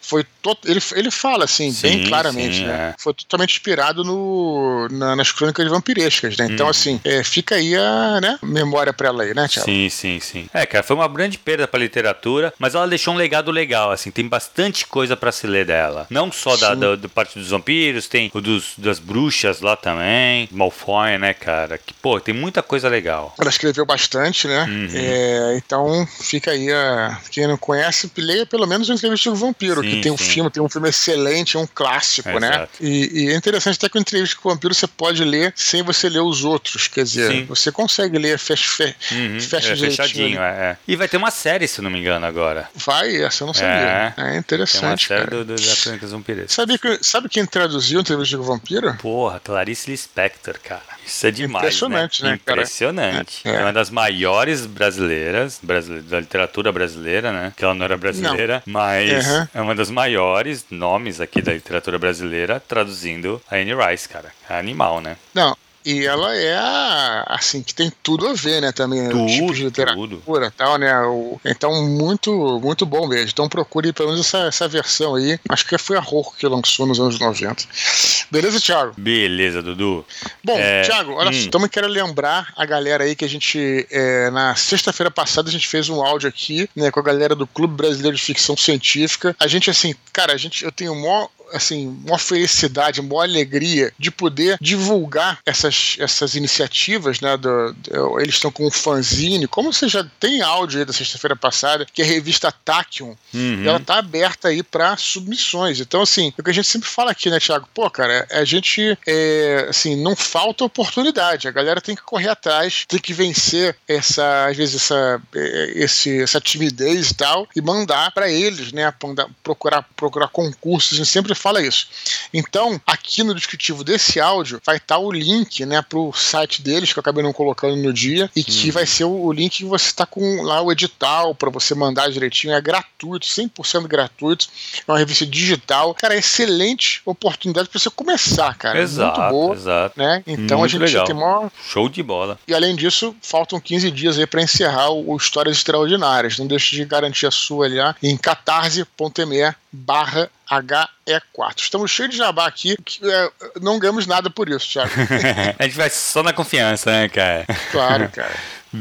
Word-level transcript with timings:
foi 0.00 0.24
to- 0.42 0.58
ele, 0.64 0.80
ele 0.94 1.10
fala 1.10 1.44
assim, 1.44 1.70
Sim, 1.72 1.82
bem 1.82 2.06
claramente, 2.08 2.56
sim, 2.56 2.64
né? 2.64 2.90
é. 2.90 2.94
Foi 3.02 3.14
totalmente 3.14 3.52
inspirado 3.52 4.02
no, 4.04 4.88
na- 4.90 5.14
nas 5.16 5.30
crônicas 5.32 5.66
vampirescas, 5.68 6.36
né? 6.36 6.46
Então, 6.50 6.68
assim, 6.68 7.00
é, 7.04 7.22
fica 7.24 7.54
aí 7.54 7.74
a 7.76 8.20
né, 8.20 8.38
memória 8.42 8.92
pra 8.92 9.08
ela 9.08 9.22
aí, 9.22 9.34
né, 9.34 9.46
Thiago? 9.48 9.66
Sim, 9.70 9.88
sim, 9.88 10.20
sim. 10.20 10.48
É, 10.52 10.66
cara, 10.66 10.82
foi 10.82 10.96
uma 10.96 11.08
grande 11.08 11.38
perda 11.38 11.66
pra 11.68 11.78
literatura, 11.80 12.52
mas 12.58 12.74
ela 12.74 12.86
deixou 12.88 13.14
um 13.14 13.16
legado 13.16 13.50
legal, 13.50 13.90
assim, 13.92 14.10
tem 14.10 14.26
bastante 14.26 14.86
coisa 14.86 15.16
pra 15.16 15.30
se 15.32 15.46
ler 15.46 15.64
dela. 15.64 16.06
Não 16.10 16.30
só 16.32 16.56
da, 16.56 16.74
da, 16.74 16.96
da 16.96 17.08
parte 17.08 17.38
dos 17.38 17.50
vampiros, 17.50 18.08
tem 18.08 18.30
o 18.34 18.40
dos, 18.40 18.72
das 18.76 18.98
bruxas 18.98 19.60
lá 19.60 19.76
também, 19.76 20.48
Malfoy, 20.50 21.18
né, 21.18 21.32
cara? 21.34 21.78
Que, 21.78 21.92
pô, 21.94 22.15
tem 22.20 22.34
muita 22.34 22.62
coisa 22.62 22.88
legal. 22.88 23.34
Ela 23.38 23.50
escreveu 23.50 23.84
bastante, 23.86 24.46
né? 24.48 24.64
Uhum. 24.64 24.88
É, 24.94 25.56
então 25.56 26.06
fica 26.20 26.50
aí 26.50 26.70
a. 26.72 27.18
Quem 27.30 27.46
não 27.46 27.56
conhece, 27.56 28.10
leia 28.16 28.46
pelo 28.46 28.66
menos 28.66 28.88
o 28.88 28.92
Entrevista 28.92 29.30
com 29.30 29.36
o 29.36 29.38
Vampiro, 29.38 29.82
Sim, 29.82 29.90
que 29.90 30.00
tem 30.00 30.12
um 30.12 30.16
sim. 30.18 30.24
filme, 30.24 30.50
tem 30.50 30.62
um 30.62 30.68
filme 30.68 30.88
excelente, 30.88 31.56
é 31.56 31.60
um 31.60 31.66
clássico, 31.66 32.38
né? 32.38 32.48
Exato. 32.48 32.72
E, 32.80 33.24
e 33.24 33.30
é 33.30 33.34
interessante 33.36 33.76
até 33.76 33.88
que 33.88 33.98
o 33.98 34.00
Entrevista 34.00 34.36
com 34.40 34.48
o 34.48 34.52
Vampiro 34.52 34.74
você 34.74 34.86
pode 34.86 35.24
ler 35.24 35.52
sem 35.56 35.82
você 35.82 36.08
ler 36.08 36.20
os 36.20 36.44
outros. 36.44 36.88
Quer 36.88 37.04
dizer, 37.04 37.30
Sim. 37.30 37.44
você 37.44 37.70
consegue 37.72 38.18
ler 38.18 38.38
fecha, 38.38 38.68
fe, 38.68 38.94
Uhum, 39.12 39.40
fecha 39.40 39.70
é, 39.70 39.74
direitinho 39.74 40.06
fechadinho, 40.08 40.40
é, 40.40 40.50
é. 40.72 40.76
E 40.86 40.96
vai 40.96 41.08
ter 41.08 41.16
uma 41.16 41.30
série, 41.30 41.66
se 41.68 41.80
não 41.82 41.90
me 41.90 41.98
engano, 41.98 42.24
agora. 42.26 42.68
Vai, 42.74 43.16
essa 43.22 43.42
eu 43.42 43.46
não 43.46 43.54
sabia. 43.54 43.68
É, 43.70 44.10
Tem 44.10 44.24
uma 44.24 44.36
interessante, 44.36 45.06
série 45.08 45.24
cara. 45.24 45.44
do, 45.44 45.44
do, 45.44 45.56
da 45.56 45.76
Crônicas 45.76 46.10
Vampirescas. 46.10 46.52
Sabe, 46.52 46.78
que- 46.78 46.98
sabe 47.02 47.28
quem 47.28 47.44
traduziu 47.46 47.98
o 47.98 48.02
Entrevista 48.02 48.36
com 48.36 48.42
o 48.42 48.46
Vampiro? 48.46 48.94
Porra, 48.96 49.40
Clarice 49.40 49.90
Lispector, 49.90 50.56
cara. 50.62 50.82
Isso 51.06 51.26
é 51.26 51.30
demais, 51.30 51.64
Impressionante, 51.64 52.22
né, 52.24 52.38
cara? 52.44 52.60
Impressionante. 52.60 53.40
É, 53.44 53.50
É, 53.50 53.54
é. 53.56 53.60
uma 53.62 53.72
das 53.72 53.90
maiores 53.90 54.66
brasileiras, 54.66 55.60
brasile- 55.62 56.00
da 56.02 56.18
literatura 56.20 56.72
brasileira, 56.72 57.32
né? 57.32 57.52
Que 57.56 57.64
ela 57.64 57.74
não 57.74 57.84
era 57.84 57.96
brasileira, 57.96 58.62
mas 58.66 59.26
Uhum. 59.26 59.48
é 59.54 59.60
uma 59.60 59.74
das 59.74 59.90
maiores 59.90 60.66
nomes 60.70 61.20
aqui 61.20 61.40
da 61.40 61.52
literatura 61.52 61.98
brasileira 61.98 62.58
traduzindo 62.58 63.40
a 63.50 63.56
Anne 63.56 63.72
Rice, 63.74 64.08
cara. 64.08 64.32
É 64.50 64.58
animal, 64.58 65.00
né? 65.00 65.16
Não. 65.32 65.56
E 65.86 66.04
ela 66.04 66.34
é 66.34 66.56
assim, 67.26 67.62
que 67.62 67.72
tem 67.72 67.92
tudo 68.02 68.26
a 68.26 68.32
ver, 68.32 68.60
né, 68.60 68.72
também, 68.72 69.08
Tudo, 69.08 69.22
o 69.22 69.26
tipo 69.28 69.54
de 69.54 69.64
literatura 69.66 70.48
e 70.48 70.50
tal, 70.50 70.76
né, 70.78 71.00
o, 71.02 71.40
então 71.44 71.86
muito, 71.86 72.58
muito 72.60 72.84
bom 72.84 73.06
mesmo, 73.06 73.30
então 73.32 73.48
procure 73.48 73.92
pelo 73.92 74.08
menos 74.08 74.26
essa, 74.26 74.48
essa 74.48 74.66
versão 74.66 75.14
aí, 75.14 75.38
acho 75.48 75.64
que 75.64 75.78
foi 75.78 75.96
a 75.96 76.00
Rocco 76.00 76.34
que 76.36 76.44
lançou 76.48 76.86
nos 76.86 76.98
anos 76.98 77.20
90. 77.20 77.62
Beleza, 78.32 78.60
Thiago? 78.60 78.94
Beleza, 78.96 79.62
Dudu. 79.62 80.04
Bom, 80.42 80.58
É, 80.58 80.82
Thiago, 80.82 81.12
olha 81.12 81.30
hum. 81.30 81.44
só, 81.44 81.50
também 81.50 81.68
quero 81.68 81.86
lembrar 81.86 82.52
a 82.56 82.66
galera 82.66 83.04
aí 83.04 83.14
que 83.14 83.24
a 83.24 83.28
gente, 83.28 83.86
é, 83.88 84.28
na 84.30 84.56
sexta-feira 84.56 85.08
passada, 85.08 85.48
a 85.48 85.52
gente 85.52 85.68
fez 85.68 85.88
um 85.88 86.04
áudio 86.04 86.28
aqui, 86.28 86.68
né, 86.74 86.90
com 86.90 86.98
a 86.98 87.02
galera 87.04 87.36
do 87.36 87.46
Clube 87.46 87.76
Brasileiro 87.76 88.16
de 88.16 88.22
Ficção 88.22 88.56
Científica. 88.56 89.36
A 89.38 89.46
gente, 89.46 89.70
assim, 89.70 89.94
cara, 90.12 90.32
a 90.32 90.36
gente, 90.36 90.64
eu 90.64 90.72
tenho 90.72 90.96
maior 90.96 91.28
assim, 91.52 91.86
uma 92.04 92.18
felicidade, 92.18 93.00
uma 93.00 93.22
alegria 93.22 93.92
de 93.98 94.10
poder 94.10 94.56
divulgar 94.60 95.38
essas, 95.46 95.96
essas 95.98 96.34
iniciativas, 96.34 97.20
né? 97.20 97.36
Do, 97.36 97.72
do- 97.74 98.20
eles 98.20 98.34
estão 98.34 98.50
com 98.50 98.66
um 98.66 98.70
fanzine, 98.70 99.46
como 99.46 99.72
você 99.72 99.88
já 99.88 100.04
tem 100.18 100.42
áudio 100.42 100.80
aí 100.80 100.84
da 100.84 100.92
sexta-feira 100.92 101.36
passada, 101.36 101.86
que 101.92 102.02
é 102.02 102.04
a 102.04 102.08
revista 102.08 102.50
Tachyon, 102.52 103.14
Uhum. 103.34 103.64
ela 103.66 103.78
tá 103.80 103.98
aberta 103.98 104.48
aí 104.48 104.62
para 104.62 104.96
submissões. 104.96 105.78
Então, 105.80 106.02
assim, 106.02 106.32
é 106.36 106.40
o 106.40 106.44
que 106.44 106.50
a 106.50 106.54
gente 106.54 106.66
sempre 106.68 106.88
fala 106.88 107.10
aqui, 107.10 107.28
né, 107.30 107.38
Thiago? 107.38 107.68
Pô, 107.74 107.90
cara, 107.90 108.26
a 108.30 108.44
gente, 108.44 108.96
é, 109.06 109.66
assim, 109.68 109.94
não 109.96 110.16
falta 110.16 110.64
oportunidade. 110.64 111.46
A 111.46 111.50
galera 111.50 111.80
tem 111.80 111.94
que 111.94 112.02
correr 112.02 112.28
atrás, 112.28 112.84
tem 112.88 112.98
que 112.98 113.12
vencer 113.12 113.76
essa, 113.86 114.46
às 114.46 114.56
vezes, 114.56 114.76
essa, 114.76 115.20
é, 115.34 115.72
esse, 115.76 116.22
essa 116.22 116.40
timidez 116.40 117.10
e 117.10 117.14
tal, 117.14 117.46
e 117.54 117.60
mandar 117.60 118.10
para 118.12 118.30
eles, 118.30 118.72
né, 118.72 118.92
procurar, 119.42 119.82
procurar 119.96 120.28
concursos. 120.28 120.94
A 120.94 120.96
gente 120.96 121.08
sempre 121.08 121.34
fala 121.36 121.62
isso. 121.62 121.88
Então, 122.32 122.80
aqui 122.86 123.22
no 123.22 123.34
descritivo 123.34 123.84
desse 123.84 124.20
áudio 124.20 124.60
vai 124.64 124.76
estar 124.76 124.98
o 124.98 125.10
link, 125.10 125.64
né, 125.64 125.82
pro 125.82 126.12
site 126.12 126.62
deles, 126.62 126.92
que 126.92 126.98
eu 126.98 127.00
acabei 127.00 127.22
não 127.22 127.32
colocando 127.32 127.76
no 127.76 127.92
dia, 127.92 128.30
e 128.34 128.42
que 128.42 128.70
vai 128.70 128.86
ser 128.86 129.04
o, 129.04 129.10
o 129.26 129.32
link 129.32 129.58
que 129.58 129.64
você 129.64 129.92
tá 129.92 130.04
com 130.04 130.42
lá 130.42 130.60
o 130.60 130.70
edital 130.70 131.34
para 131.34 131.50
você 131.50 131.74
mandar 131.74 132.10
direitinho. 132.10 132.54
É 132.54 132.60
gratuito, 132.60 133.26
100% 133.26 133.86
gratuito. 133.86 134.48
É 134.86 134.90
uma 134.92 134.98
revista 134.98 135.24
digital. 135.26 135.94
Cara, 135.94 136.14
é 136.14 136.18
excelente 136.18 137.00
oportunidade 137.04 137.68
para 137.68 137.78
você 137.78 137.90
começar, 137.90 138.54
cara. 138.56 138.78
Exato, 138.80 139.20
Muito 139.20 139.30
boa. 139.30 139.54
exato. 139.54 139.98
Né? 139.98 140.22
Então 140.26 140.58
a 140.58 140.60
Muito 140.60 140.72
gente 140.72 140.82
legal. 140.82 141.04
tem 141.06 141.14
maior. 141.14 141.50
Show 141.68 141.88
de 141.88 142.02
bola. 142.02 142.38
E 142.46 142.54
além 142.54 142.74
disso, 142.76 143.14
faltam 143.22 143.60
15 143.60 143.90
dias 143.90 144.18
aí 144.18 144.26
para 144.26 144.42
encerrar 144.42 144.90
o, 144.90 145.12
o 145.12 145.16
Histórias 145.16 145.56
Extraordinárias. 145.56 146.38
Não 146.38 146.46
deixe 146.46 146.76
de 146.76 146.84
garantir 146.84 147.26
a 147.26 147.30
sua 147.30 147.66
ali 147.66 147.76
em 148.02 148.16
catarse.me 148.16 149.54
barra 149.72 150.30
HE4. 150.50 151.54
Estamos 151.56 151.90
cheios 151.90 152.12
de 152.12 152.18
jabá 152.18 152.46
aqui, 152.46 152.76
que, 152.84 153.00
é, 153.04 153.30
não 153.60 153.78
ganhamos 153.78 154.06
nada 154.06 154.30
por 154.30 154.48
isso, 154.48 154.70
Thiago. 154.70 154.90
a 155.58 155.62
gente 155.64 155.76
vai 155.76 155.90
só 155.90 156.22
na 156.22 156.32
confiança, 156.32 156.90
né, 156.90 157.08
cara? 157.08 157.46
Claro, 157.70 158.08
cara. 158.08 158.34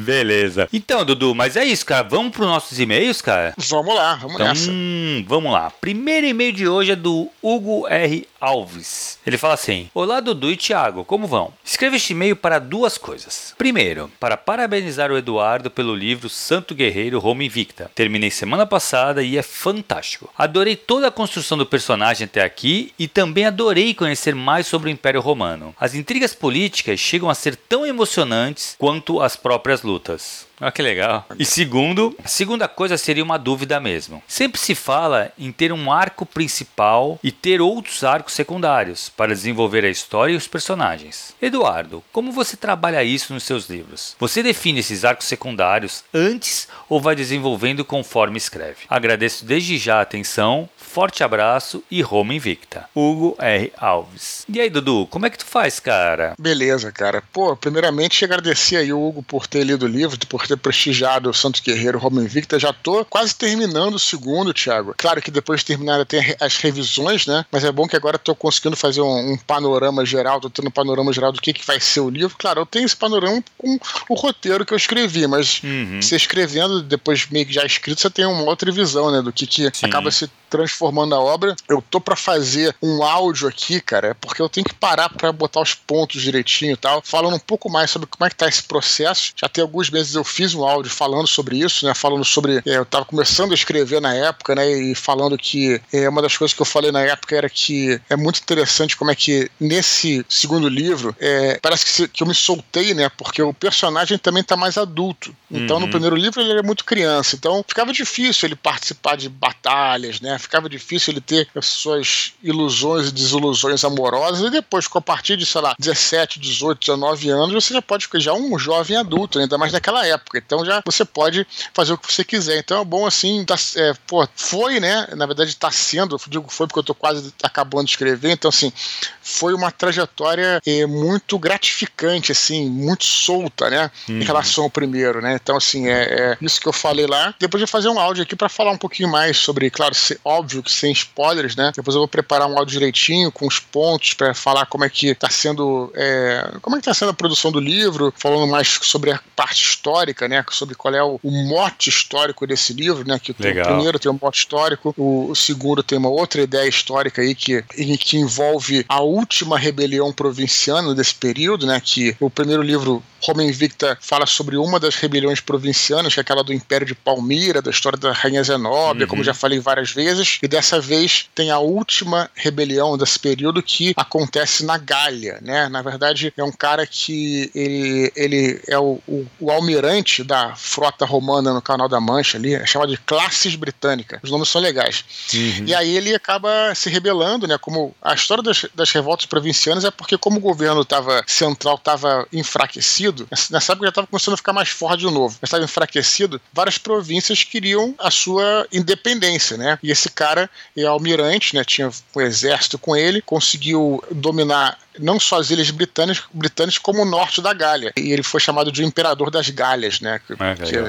Beleza. 0.04 0.68
Então, 0.74 1.04
Dudu, 1.06 1.34
mas 1.34 1.56
é 1.56 1.64
isso, 1.64 1.86
cara. 1.86 2.04
Vamos 2.04 2.32
para 2.32 2.42
os 2.44 2.48
nossos 2.48 2.80
e-mails, 2.80 3.22
cara? 3.22 3.54
Vamos 3.58 3.96
lá, 3.96 4.16
vamos 4.16 4.36
Então, 4.36 4.48
nessa. 4.48 4.72
hum, 4.72 5.24
vamos 5.28 5.52
lá. 5.52 5.72
Primeiro 5.82 6.28
e-mail 6.28 6.52
de 6.54 6.68
hoje 6.68 6.92
é 6.92 6.96
do 6.96 7.30
Hugo 7.42 7.88
R. 7.88 8.28
Alves. 8.40 9.18
Ele 9.26 9.38
fala 9.38 9.56
assim: 9.56 9.90
Olá, 9.94 10.20
Dudu 10.20 10.52
e 10.52 10.58
Thiago, 10.58 11.04
como 11.04 11.26
vão? 11.26 11.52
Escreva 11.64 11.96
este 11.96 12.14
e-mail 12.14 12.36
para 12.36 12.60
duas 12.60 12.98
coisas. 12.98 13.54
Primeiro, 13.58 14.12
para 14.20 14.38
parabenizar 14.38 15.12
o 15.12 15.18
Eduardo 15.18 15.72
pelo 15.72 15.96
livro 15.96 16.30
Santo 16.30 16.76
Guerreiro 16.76 17.18
Roma 17.20 17.44
Invicta. 17.44 17.90
Terminei 17.96 18.30
semana 18.30 18.66
passada 18.66 19.24
e 19.24 19.38
é 19.38 19.42
fantástico. 19.42 20.30
Adorei 20.38 20.76
toda 20.76 21.08
a 21.08 21.12
construção 21.12 21.58
do 21.58 21.66
personagem 21.66 22.26
até 22.26 22.44
aqui 22.44 22.94
e 23.00 23.08
também 23.08 23.46
adorei 23.46 23.94
conhecer 23.94 24.36
mais 24.36 24.68
sobre 24.68 24.90
o 24.90 24.92
Império 24.94 25.22
Romano. 25.22 25.74
As 25.80 25.96
intrigas 25.96 26.34
políticas 26.36 27.00
chegam 27.00 27.30
a 27.30 27.34
ser 27.36 27.56
tão 27.56 27.86
emocionantes 27.86 28.76
quanto 28.78 29.22
as 29.22 29.36
próprias 29.36 29.82
lutas. 29.86 30.48
Olha 30.60 30.72
que 30.72 30.82
legal. 30.82 31.26
E 31.38 31.46
segundo, 31.46 32.16
a 32.24 32.28
segunda 32.28 32.68
coisa 32.68 32.98
seria 32.98 33.24
uma 33.24 33.38
dúvida 33.38 33.80
mesmo. 33.80 34.24
Sempre 34.28 34.60
se 34.60 34.74
fala 34.74 35.32
em 35.38 35.52
ter 35.52 35.72
um 35.72 35.92
arco 35.92 36.26
principal 36.26 37.20
e 37.22 37.32
ter 37.32 37.62
outros 37.62 38.04
arcos 38.04 38.34
secundários 38.34 39.10
para 39.10 39.34
desenvolver 39.34 39.84
a 39.84 39.90
história 39.90 40.34
e 40.34 40.38
os 40.38 40.48
personagens. 40.48 41.36
Eduardo, 41.42 42.04
como 42.12 42.32
você 42.32 42.56
trabalha 42.56 43.04
isso 43.04 43.34
nos 43.34 43.44
seus 43.44 43.70
livros? 43.70 44.16
Você 44.18 44.42
define 44.42 44.80
esses 44.80 45.04
arcos 45.04 45.28
secundários 45.28 46.04
antes 46.14 46.68
ou 46.88 47.02
vai 47.02 47.16
desenvolvendo 47.16 47.84
conforme 47.84 48.38
escreve? 48.38 48.86
Agradeço 48.90 49.46
desde 49.46 49.78
já 49.78 50.00
a 50.00 50.02
atenção, 50.02 50.70
forte 50.96 51.26
abraço 51.26 51.84
e 51.92 52.02
Roma 52.02 52.34
Invicta. 52.34 52.86
Hugo 52.96 53.36
R. 53.38 53.70
Alves. 53.76 54.46
E 54.48 54.62
aí, 54.62 54.70
Dudu, 54.70 55.06
como 55.08 55.26
é 55.26 55.30
que 55.30 55.38
tu 55.38 55.46
faz, 55.46 55.78
cara? 55.78 56.34
Beleza, 56.40 56.90
cara. 56.90 57.22
Pô, 57.34 57.54
primeiramente 57.54 58.24
agradecer 58.24 58.78
aí 58.78 58.94
o 58.94 59.06
Hugo 59.06 59.22
por 59.22 59.46
ter 59.46 59.66
lido 59.66 59.84
o 59.84 59.90
livro, 59.90 60.18
por 60.26 60.48
ter 60.48 60.56
prestigiado 60.56 61.30
o 61.30 61.34
Santo 61.34 61.62
Guerreiro 61.62 62.00
Roma 62.00 62.24
Invicta. 62.24 62.58
Já 62.58 62.72
tô 62.72 63.04
quase 63.04 63.36
terminando 63.36 63.96
o 63.96 64.00
segundo, 64.00 64.54
Thiago. 64.54 64.96
Claro 64.98 65.22
que 65.22 65.30
depois 65.30 65.60
de 65.60 65.66
terminar 65.66 66.06
tem 66.06 66.34
as 66.40 66.56
revisões, 66.56 67.26
né? 67.26 67.46
Mas 67.52 67.66
é 67.66 67.74
bom 67.74 67.90
que 67.90 67.98
agora 67.98 68.18
tô 68.18 68.34
conseguindo 68.34 68.78
fazer 68.78 69.02
um, 69.02 69.34
um, 69.34 69.38
panorama 69.38 70.06
geral, 70.06 70.40
tô 70.40 70.50
tendo 70.50 70.70
um 70.70 70.72
panorama 70.72 71.12
geral 71.12 71.34
do 71.34 71.42
que, 71.42 71.52
que 71.52 71.68
vai 71.68 71.82
ser 71.82 72.00
o 72.00 72.10
livro. 72.10 72.38
Claro, 72.40 72.62
eu 72.62 72.66
tenho 72.66 72.86
esse 72.86 72.96
panorama 72.96 73.44
com 73.58 73.78
o 74.08 74.14
roteiro 74.14 74.66
que 74.66 74.72
eu 74.72 74.78
escrevi, 74.78 75.28
mas 75.28 75.62
uhum. 75.62 76.02
você 76.02 76.16
escrevendo, 76.16 76.82
depois 76.82 77.28
meio 77.30 77.46
que 77.46 77.52
já 77.52 77.66
escrito, 77.66 78.00
você 78.00 78.10
tem 78.10 78.26
uma 78.26 78.44
outra 78.44 78.72
visão, 78.72 79.12
né? 79.12 79.22
Do 79.22 79.34
que, 79.34 79.46
que 79.46 79.68
acaba 79.84 80.10
se 80.10 80.30
transformando 80.50 80.85
a 80.90 81.20
obra. 81.20 81.56
Eu 81.68 81.82
tô 81.82 82.00
para 82.00 82.16
fazer 82.16 82.76
um 82.82 83.04
áudio 83.04 83.48
aqui, 83.48 83.80
cara, 83.82 84.16
porque 84.16 84.42
eu 84.42 84.50
tenho 84.50 84.66
que 84.66 84.74
parar 84.74 85.10
para 85.10 85.32
botar 85.32 85.62
os 85.62 85.74
pontos 85.74 86.22
direitinho 86.22 86.74
e 86.74 86.78
tal, 86.78 87.02
falando 87.04 87.36
um 87.36 87.40
pouco 87.40 87.70
mais 87.70 87.92
sobre 87.92 88.08
como 88.08 88.26
é 88.26 88.30
que 88.30 88.36
tá 88.36 88.48
esse 88.48 88.64
processo. 88.64 89.34
Já 89.36 89.48
tem 89.48 89.62
alguns 89.62 89.90
meses 89.90 90.16
eu 90.16 90.24
fiz 90.24 90.54
um 90.54 90.64
áudio 90.64 90.92
falando 90.92 91.28
sobre 91.28 91.58
isso, 91.58 91.86
né? 91.86 91.94
Falando 91.94 92.24
sobre. 92.26 92.62
É, 92.66 92.78
eu 92.78 92.86
tava 92.86 93.06
começando 93.06 93.52
a 93.52 93.56
escrever 93.56 94.02
na 94.02 94.14
época, 94.14 94.56
né? 94.56 94.70
E 94.70 94.96
falando 94.96 95.38
que 95.38 95.82
é, 95.92 96.08
uma 96.10 96.22
das 96.22 96.38
coisas 96.38 96.54
que 96.54 96.62
eu 96.62 96.66
falei 96.66 96.92
na 96.92 97.02
época 97.02 97.36
era 97.36 97.50
que 97.50 98.00
é 98.10 98.16
muito 98.16 98.40
interessante 98.40 98.98
como 98.98 99.12
é 99.12 99.16
que 99.16 99.50
nesse 99.60 100.26
segundo 100.30 100.68
livro 100.68 101.16
é, 101.20 101.60
parece 101.62 101.86
que, 101.86 101.92
se, 101.92 102.08
que 102.08 102.24
eu 102.24 102.28
me 102.28 102.34
soltei, 102.34 102.94
né? 102.94 103.10
Porque 103.10 103.42
o 103.42 103.54
personagem 103.54 104.18
também 104.18 104.44
tá 104.44 104.56
mais 104.56 104.78
adulto. 104.78 105.36
Então, 105.50 105.78
uhum. 105.78 105.84
no 105.84 105.90
primeiro 105.90 106.16
livro, 106.16 106.42
ele 106.42 106.52
era 106.52 106.64
muito 106.64 106.84
criança. 106.84 107.36
Então, 107.36 107.64
ficava 107.68 107.94
difícil 107.94 108.48
ele 108.48 108.56
participar 108.56 109.16
de 109.16 109.30
batalhas, 109.30 110.20
né? 110.20 110.38
Ficava 110.40 110.70
difícil 110.76 111.14
ele 111.14 111.22
ter 111.22 111.48
as 111.56 111.66
suas 111.66 112.34
ilusões 112.44 113.10
e 113.10 113.12
desilusões 113.12 113.84
amorosas. 113.84 114.48
E 114.48 114.50
depois, 114.50 114.88
a 114.94 115.02
partir 115.02 115.38
de, 115.38 115.46
sei 115.46 115.62
lá, 115.62 115.76
17, 115.80 116.40
18, 116.40 116.80
19 116.80 117.30
anos, 117.30 117.54
você 117.54 117.74
já 117.74 117.82
pode 117.82 118.06
ficar 118.06 118.20
já 118.20 118.34
um 118.34 118.58
jovem 118.58 118.98
adulto, 118.98 119.40
ainda 119.40 119.58
mais 119.58 119.72
naquela 119.74 120.06
época. 120.06 120.38
Então, 120.38 120.66
já 120.66 120.82
você 120.86 121.04
pode 121.04 121.46
fazer 121.74 121.94
o 121.94 121.98
que 121.98 122.12
você 122.12 122.24
quiser. 122.24 122.58
Então, 122.58 122.82
é 122.82 122.86
bom 122.86 123.06
assim, 123.06 123.44
tá, 123.46 123.56
é, 123.76 123.94
pô, 124.08 124.28
foi, 124.36 124.80
né? 124.80 125.08
Na 125.16 125.26
verdade, 125.26 125.50
está 125.50 125.72
sendo, 125.72 126.20
digo 126.28 126.46
foi 126.50 126.68
porque 126.68 126.80
eu 126.80 126.84
tô 126.84 126.96
quase 126.96 127.34
acabando 127.42 127.86
de 127.86 127.92
escrever. 127.92 128.32
Então, 128.32 128.50
assim, 128.50 128.72
foi 129.26 129.56
uma 129.56 129.72
trajetória 129.72 130.62
é, 130.64 130.86
muito 130.86 131.40
gratificante, 131.40 132.32
assim, 132.32 132.70
muito 132.70 133.06
solta, 133.06 133.72
né? 133.72 133.90
Uhum. 134.08 134.22
Em 134.22 134.24
relação 134.24 134.66
ao 134.66 134.70
primeiro, 134.70 135.20
né? 135.20 135.40
Então, 135.42 135.58
assim, 135.58 135.88
é, 135.88 136.04
é, 136.04 136.38
isso 136.40 136.62
que 136.62 136.68
eu 136.68 136.74
falei 136.74 137.08
lá. 137.08 137.34
Depois 137.40 137.60
eu 137.60 137.66
vou 137.66 137.72
fazer 137.72 137.90
um 137.90 138.00
áudio 138.00 138.22
aqui 138.22 138.36
para 138.36 138.48
falar 138.48 138.72
um 138.72 138.78
pouquinho 138.78 139.10
mais 139.10 139.38
sobre, 139.38 139.72
claro, 139.72 139.96
se, 139.96 140.20
óbvio 140.24 140.62
que 140.62 140.72
sem 140.72 140.92
spoilers, 140.92 141.56
né? 141.56 141.72
Depois 141.76 141.96
eu 141.96 142.02
vou 142.02 142.08
preparar 142.08 142.48
um 142.48 142.56
áudio 142.56 142.74
direitinho, 142.74 143.32
com 143.32 143.48
os 143.48 143.58
pontos, 143.58 144.14
para 144.14 144.36
falar 144.36 144.68
como 144.68 144.84
é 144.84 144.90
que 144.90 145.16
tá 145.16 145.30
sendo. 145.30 145.92
É, 145.96 146.52
como 146.62 146.76
é 146.76 146.80
que 146.80 146.86
tá 146.86 146.94
sendo 146.94 147.10
a 147.10 147.14
produção 147.14 147.52
do 147.52 147.60
livro, 147.60 148.14
falando 148.16 148.48
mais 148.48 148.80
sobre 148.84 149.12
a 149.12 149.20
parte 149.36 149.64
histórica, 149.64 150.28
né? 150.28 150.46
Sobre 150.52 150.76
qual 150.76 150.94
é 150.94 151.04
o, 151.04 151.20
o 151.24 151.32
mote 151.32 151.90
histórico 151.90 152.46
desse 152.46 152.74
livro, 152.74 153.08
né? 153.08 153.18
Que 153.18 153.32
o 153.32 153.36
primeiro 153.36 153.98
tem 153.98 154.12
um 154.12 154.20
mote 154.22 154.38
histórico, 154.38 154.94
o, 154.96 155.32
o, 155.32 155.36
segundo 155.36 155.82
tem 155.82 155.98
uma 155.98 156.10
outra 156.10 156.42
ideia 156.42 156.68
histórica 156.68 157.22
aí 157.22 157.34
que, 157.34 157.64
que 157.98 158.18
envolve 158.18 158.86
a 158.88 159.02
última 159.16 159.58
rebelião 159.58 160.12
provinciana 160.12 160.94
desse 160.94 161.16
período, 161.16 161.66
né? 161.66 161.80
Que 161.80 162.16
o 162.20 162.30
primeiro 162.30 162.62
livro 162.62 163.02
Roma 163.26 163.44
Invicta 163.44 163.98
fala 164.02 164.26
sobre 164.26 164.58
uma 164.58 164.80
das 164.80 164.96
rebeliões 164.96 165.40
provincianas, 165.40 166.14
que 166.14 166.20
é 166.20 166.22
aquela 166.22 166.44
do 166.44 166.54
Império 166.54 166.86
de 166.86 166.96
Palmira, 166.96 167.62
da 167.62 167.72
história 167.72 167.98
da 167.98 168.12
Rainha 168.12 168.44
Zenóbia, 168.44 169.04
uhum. 169.04 169.10
como 169.10 169.24
já 169.24 169.34
falei 169.34 169.60
várias 169.60 169.92
vezes, 169.92 170.40
e 170.42 170.48
dessa 170.48 170.80
vez 170.80 171.30
tem 171.34 171.52
a 171.52 171.60
última 171.60 172.30
rebelião 172.36 172.98
desse 172.98 173.20
período 173.20 173.62
que 173.62 173.94
acontece 173.96 174.66
na 174.66 174.78
Gália, 174.78 175.40
né? 175.42 175.70
Na 175.70 175.82
verdade, 175.82 176.34
é 176.38 176.44
um 176.44 176.52
cara 176.52 176.86
que 176.86 177.50
ele, 177.56 178.12
ele 178.16 178.62
é 178.68 178.78
o, 178.78 179.00
o, 179.08 179.26
o 179.40 179.52
almirante 179.52 180.24
da 180.24 180.56
frota 180.56 181.06
romana 181.06 181.54
no 181.54 181.62
Canal 181.62 181.88
da 181.88 182.00
Mancha 182.00 182.38
ali, 182.38 182.54
é 182.54 182.66
chamado 182.66 182.92
de 182.92 182.98
Classes 182.98 183.56
Britânica. 183.56 184.20
Os 184.24 184.32
nomes 184.32 184.50
são 184.50 184.62
legais. 184.62 185.06
Uhum. 185.34 185.66
E 185.68 185.74
aí 185.74 185.96
ele 185.96 186.14
acaba 186.14 186.74
se 186.76 186.90
rebelando, 186.90 187.48
né? 187.48 187.58
Como 187.58 187.96
a 188.02 188.14
história 188.14 188.44
das, 188.44 188.66
das 188.74 188.92
revoltas 188.92 189.26
provincianas 189.26 189.84
é 189.84 189.92
porque 189.92 190.18
como 190.18 190.38
o 190.38 190.42
governo 190.42 190.84
tava, 190.84 191.24
central 191.28 191.76
estava 191.76 192.28
enfraquecido, 192.32 193.15
enfraquecido, 193.24 193.54
nessa 193.54 193.74
época 193.74 193.86
já 193.86 193.90
estava 193.90 194.08
começando 194.08 194.34
a 194.34 194.38
ficar 194.38 194.54
mais 194.54 194.70
forte 194.70 195.00
de 195.00 195.06
novo, 195.06 195.38
mas 195.42 195.48
estava 195.48 195.64
enfraquecido, 195.64 196.42
várias 196.52 196.78
províncias 196.78 197.44
queriam 197.44 197.96
a 197.98 198.12
sua 198.12 198.68
independência, 198.72 199.58
né? 199.58 199.80
E 199.82 199.92
esse 199.92 200.10
cara 200.10 200.50
é 200.76 200.84
almirante, 200.84 201.56
né? 201.56 201.64
Tinha 201.64 201.90
um 202.16 202.22
exército 202.22 202.78
com 202.78 202.96
ele, 202.96 203.22
conseguiu 203.22 204.04
dominar 204.12 204.78
não 205.00 205.20
só 205.20 205.40
as 205.40 205.50
ilhas 205.50 205.70
britânicas, 205.72 206.24
britânicas 206.34 206.78
como 206.78 207.02
o 207.02 207.06
norte 207.06 207.42
da 207.42 207.54
Gália. 207.54 207.92
E 207.98 208.12
ele 208.12 208.24
foi 208.24 208.40
chamado 208.40 208.72
de 208.72 208.84
Imperador 208.84 209.30
das 209.30 209.50
Galhas, 209.50 210.00
né? 210.00 210.20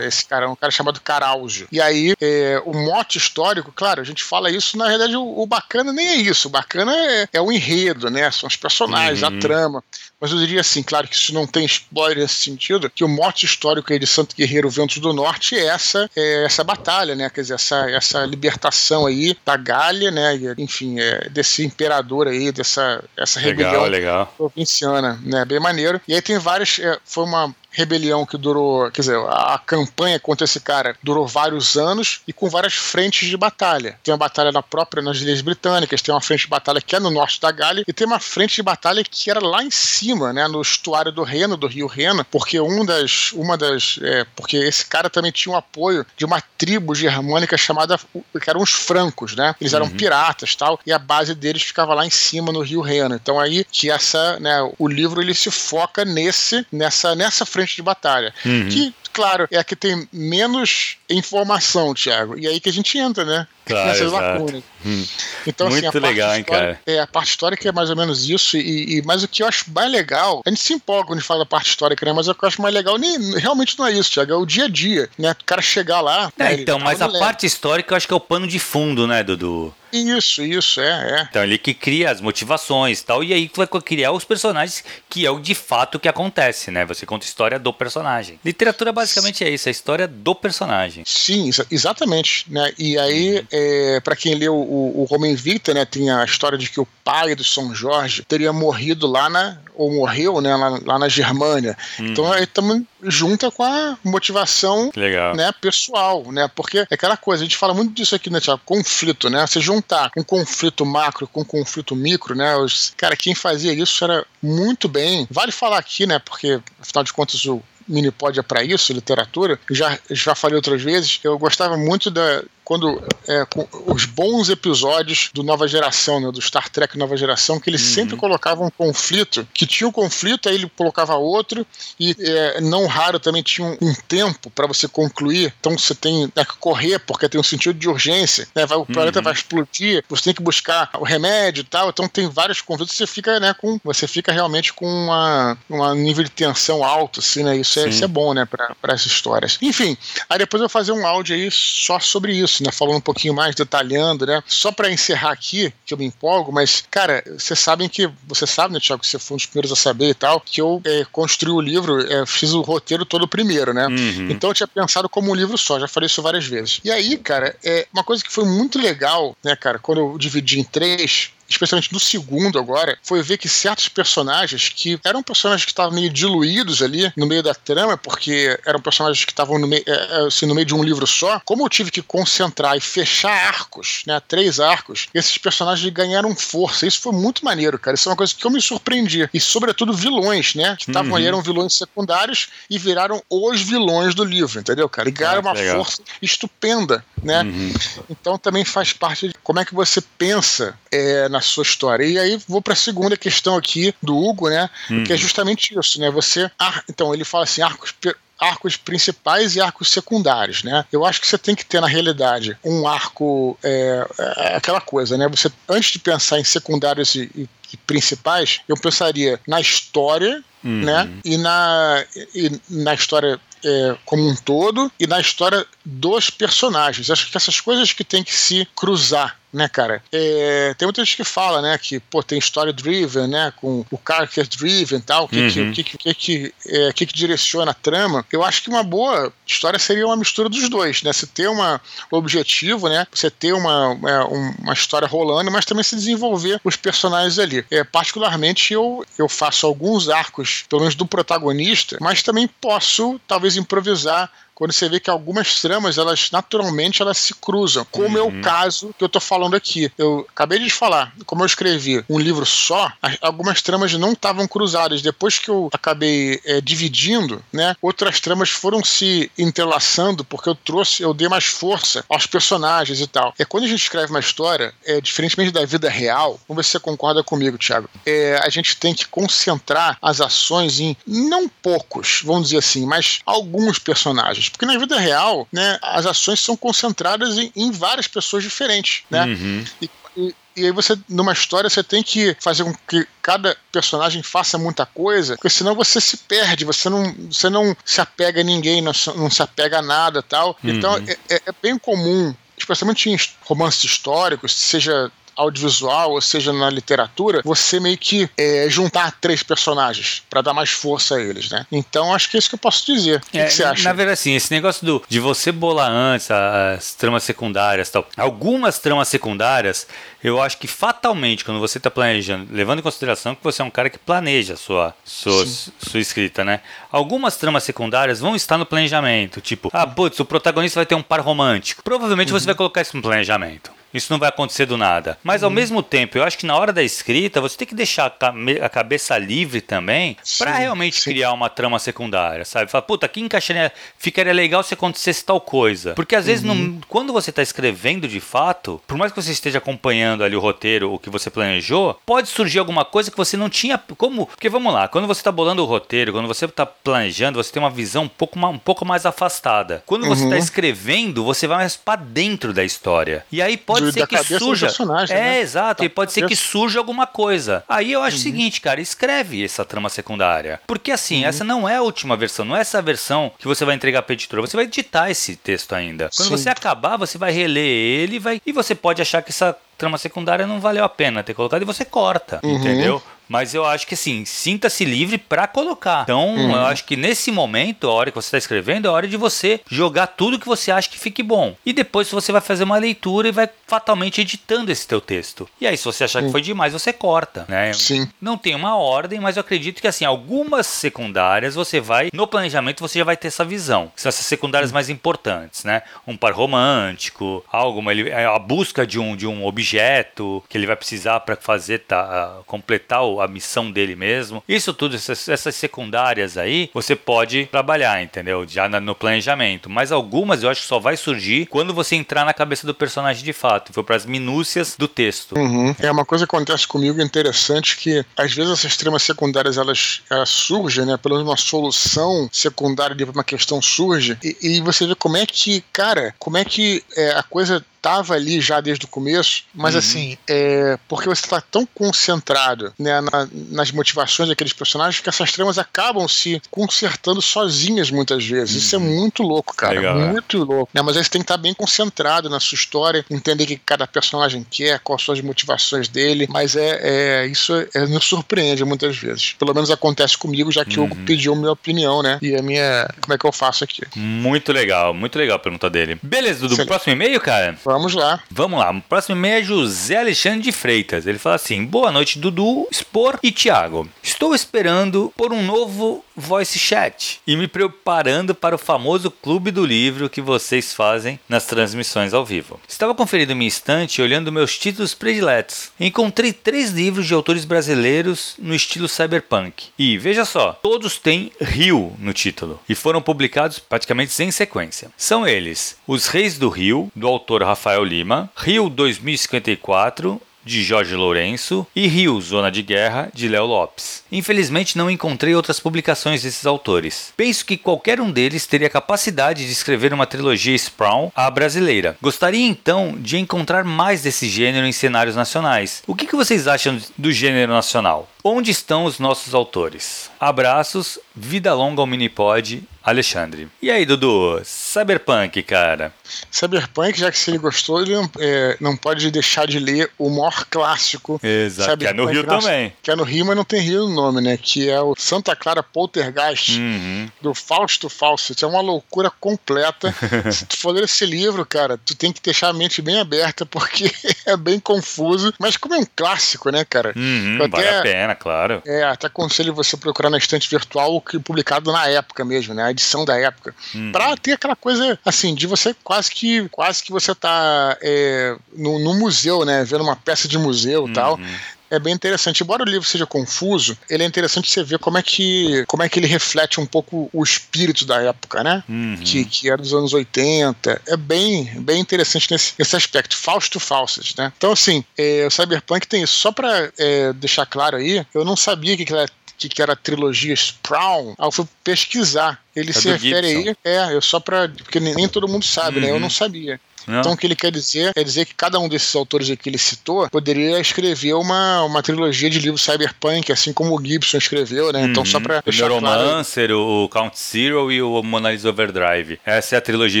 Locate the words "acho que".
77.96-78.12, 211.04-211.26, 227.10-227.36, 238.42-238.68, 312.14-312.36, 320.40-320.66, 336.24-336.46, 383.64-383.94, 386.66-386.96, 420.50-420.66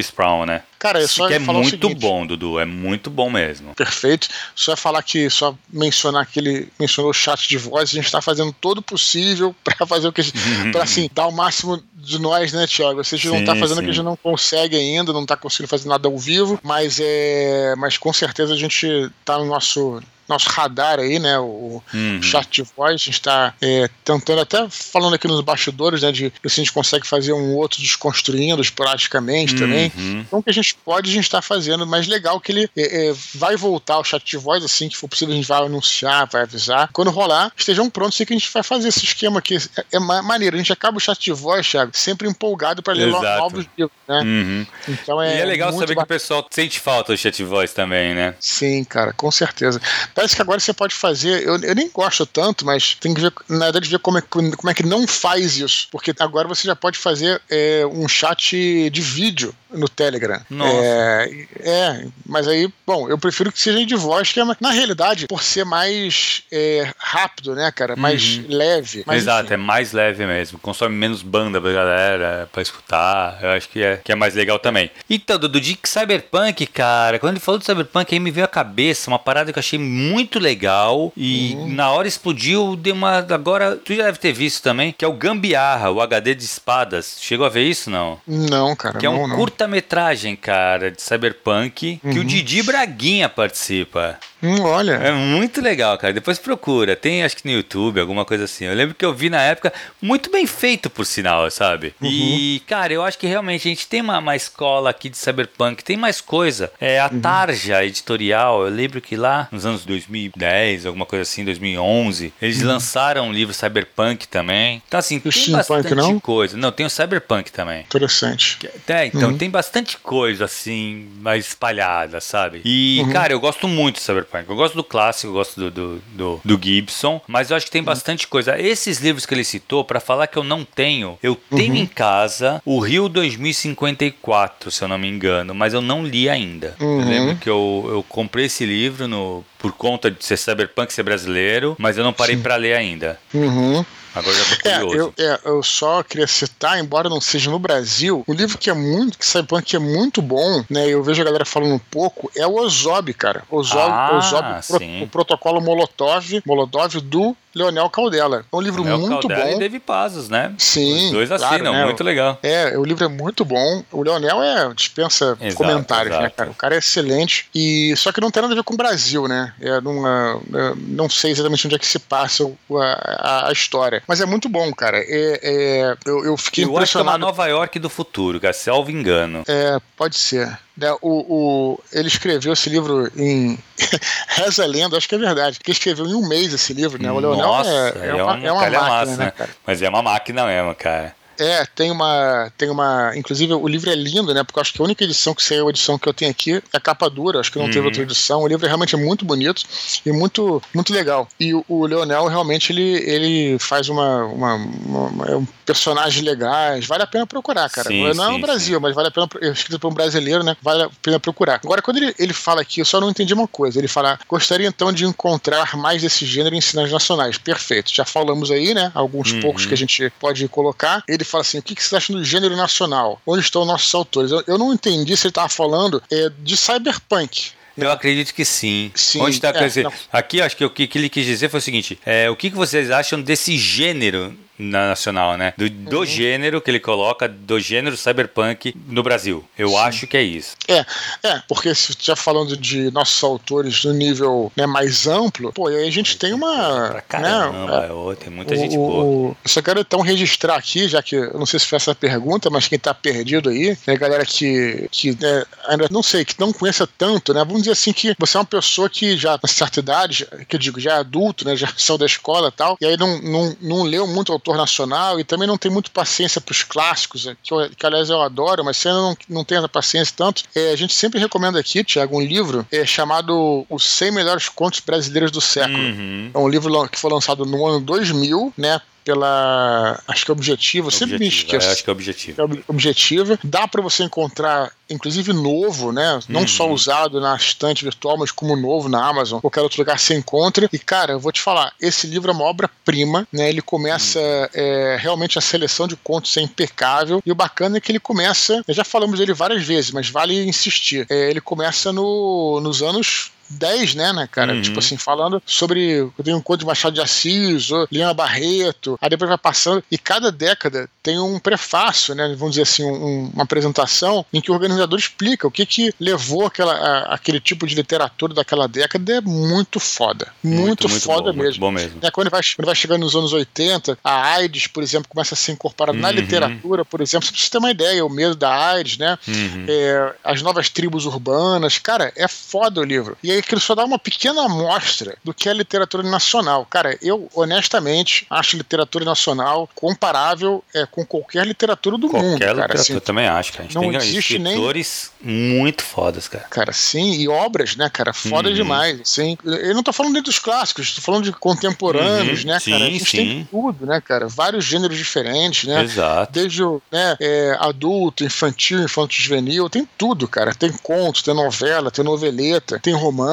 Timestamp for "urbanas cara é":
331.06-332.26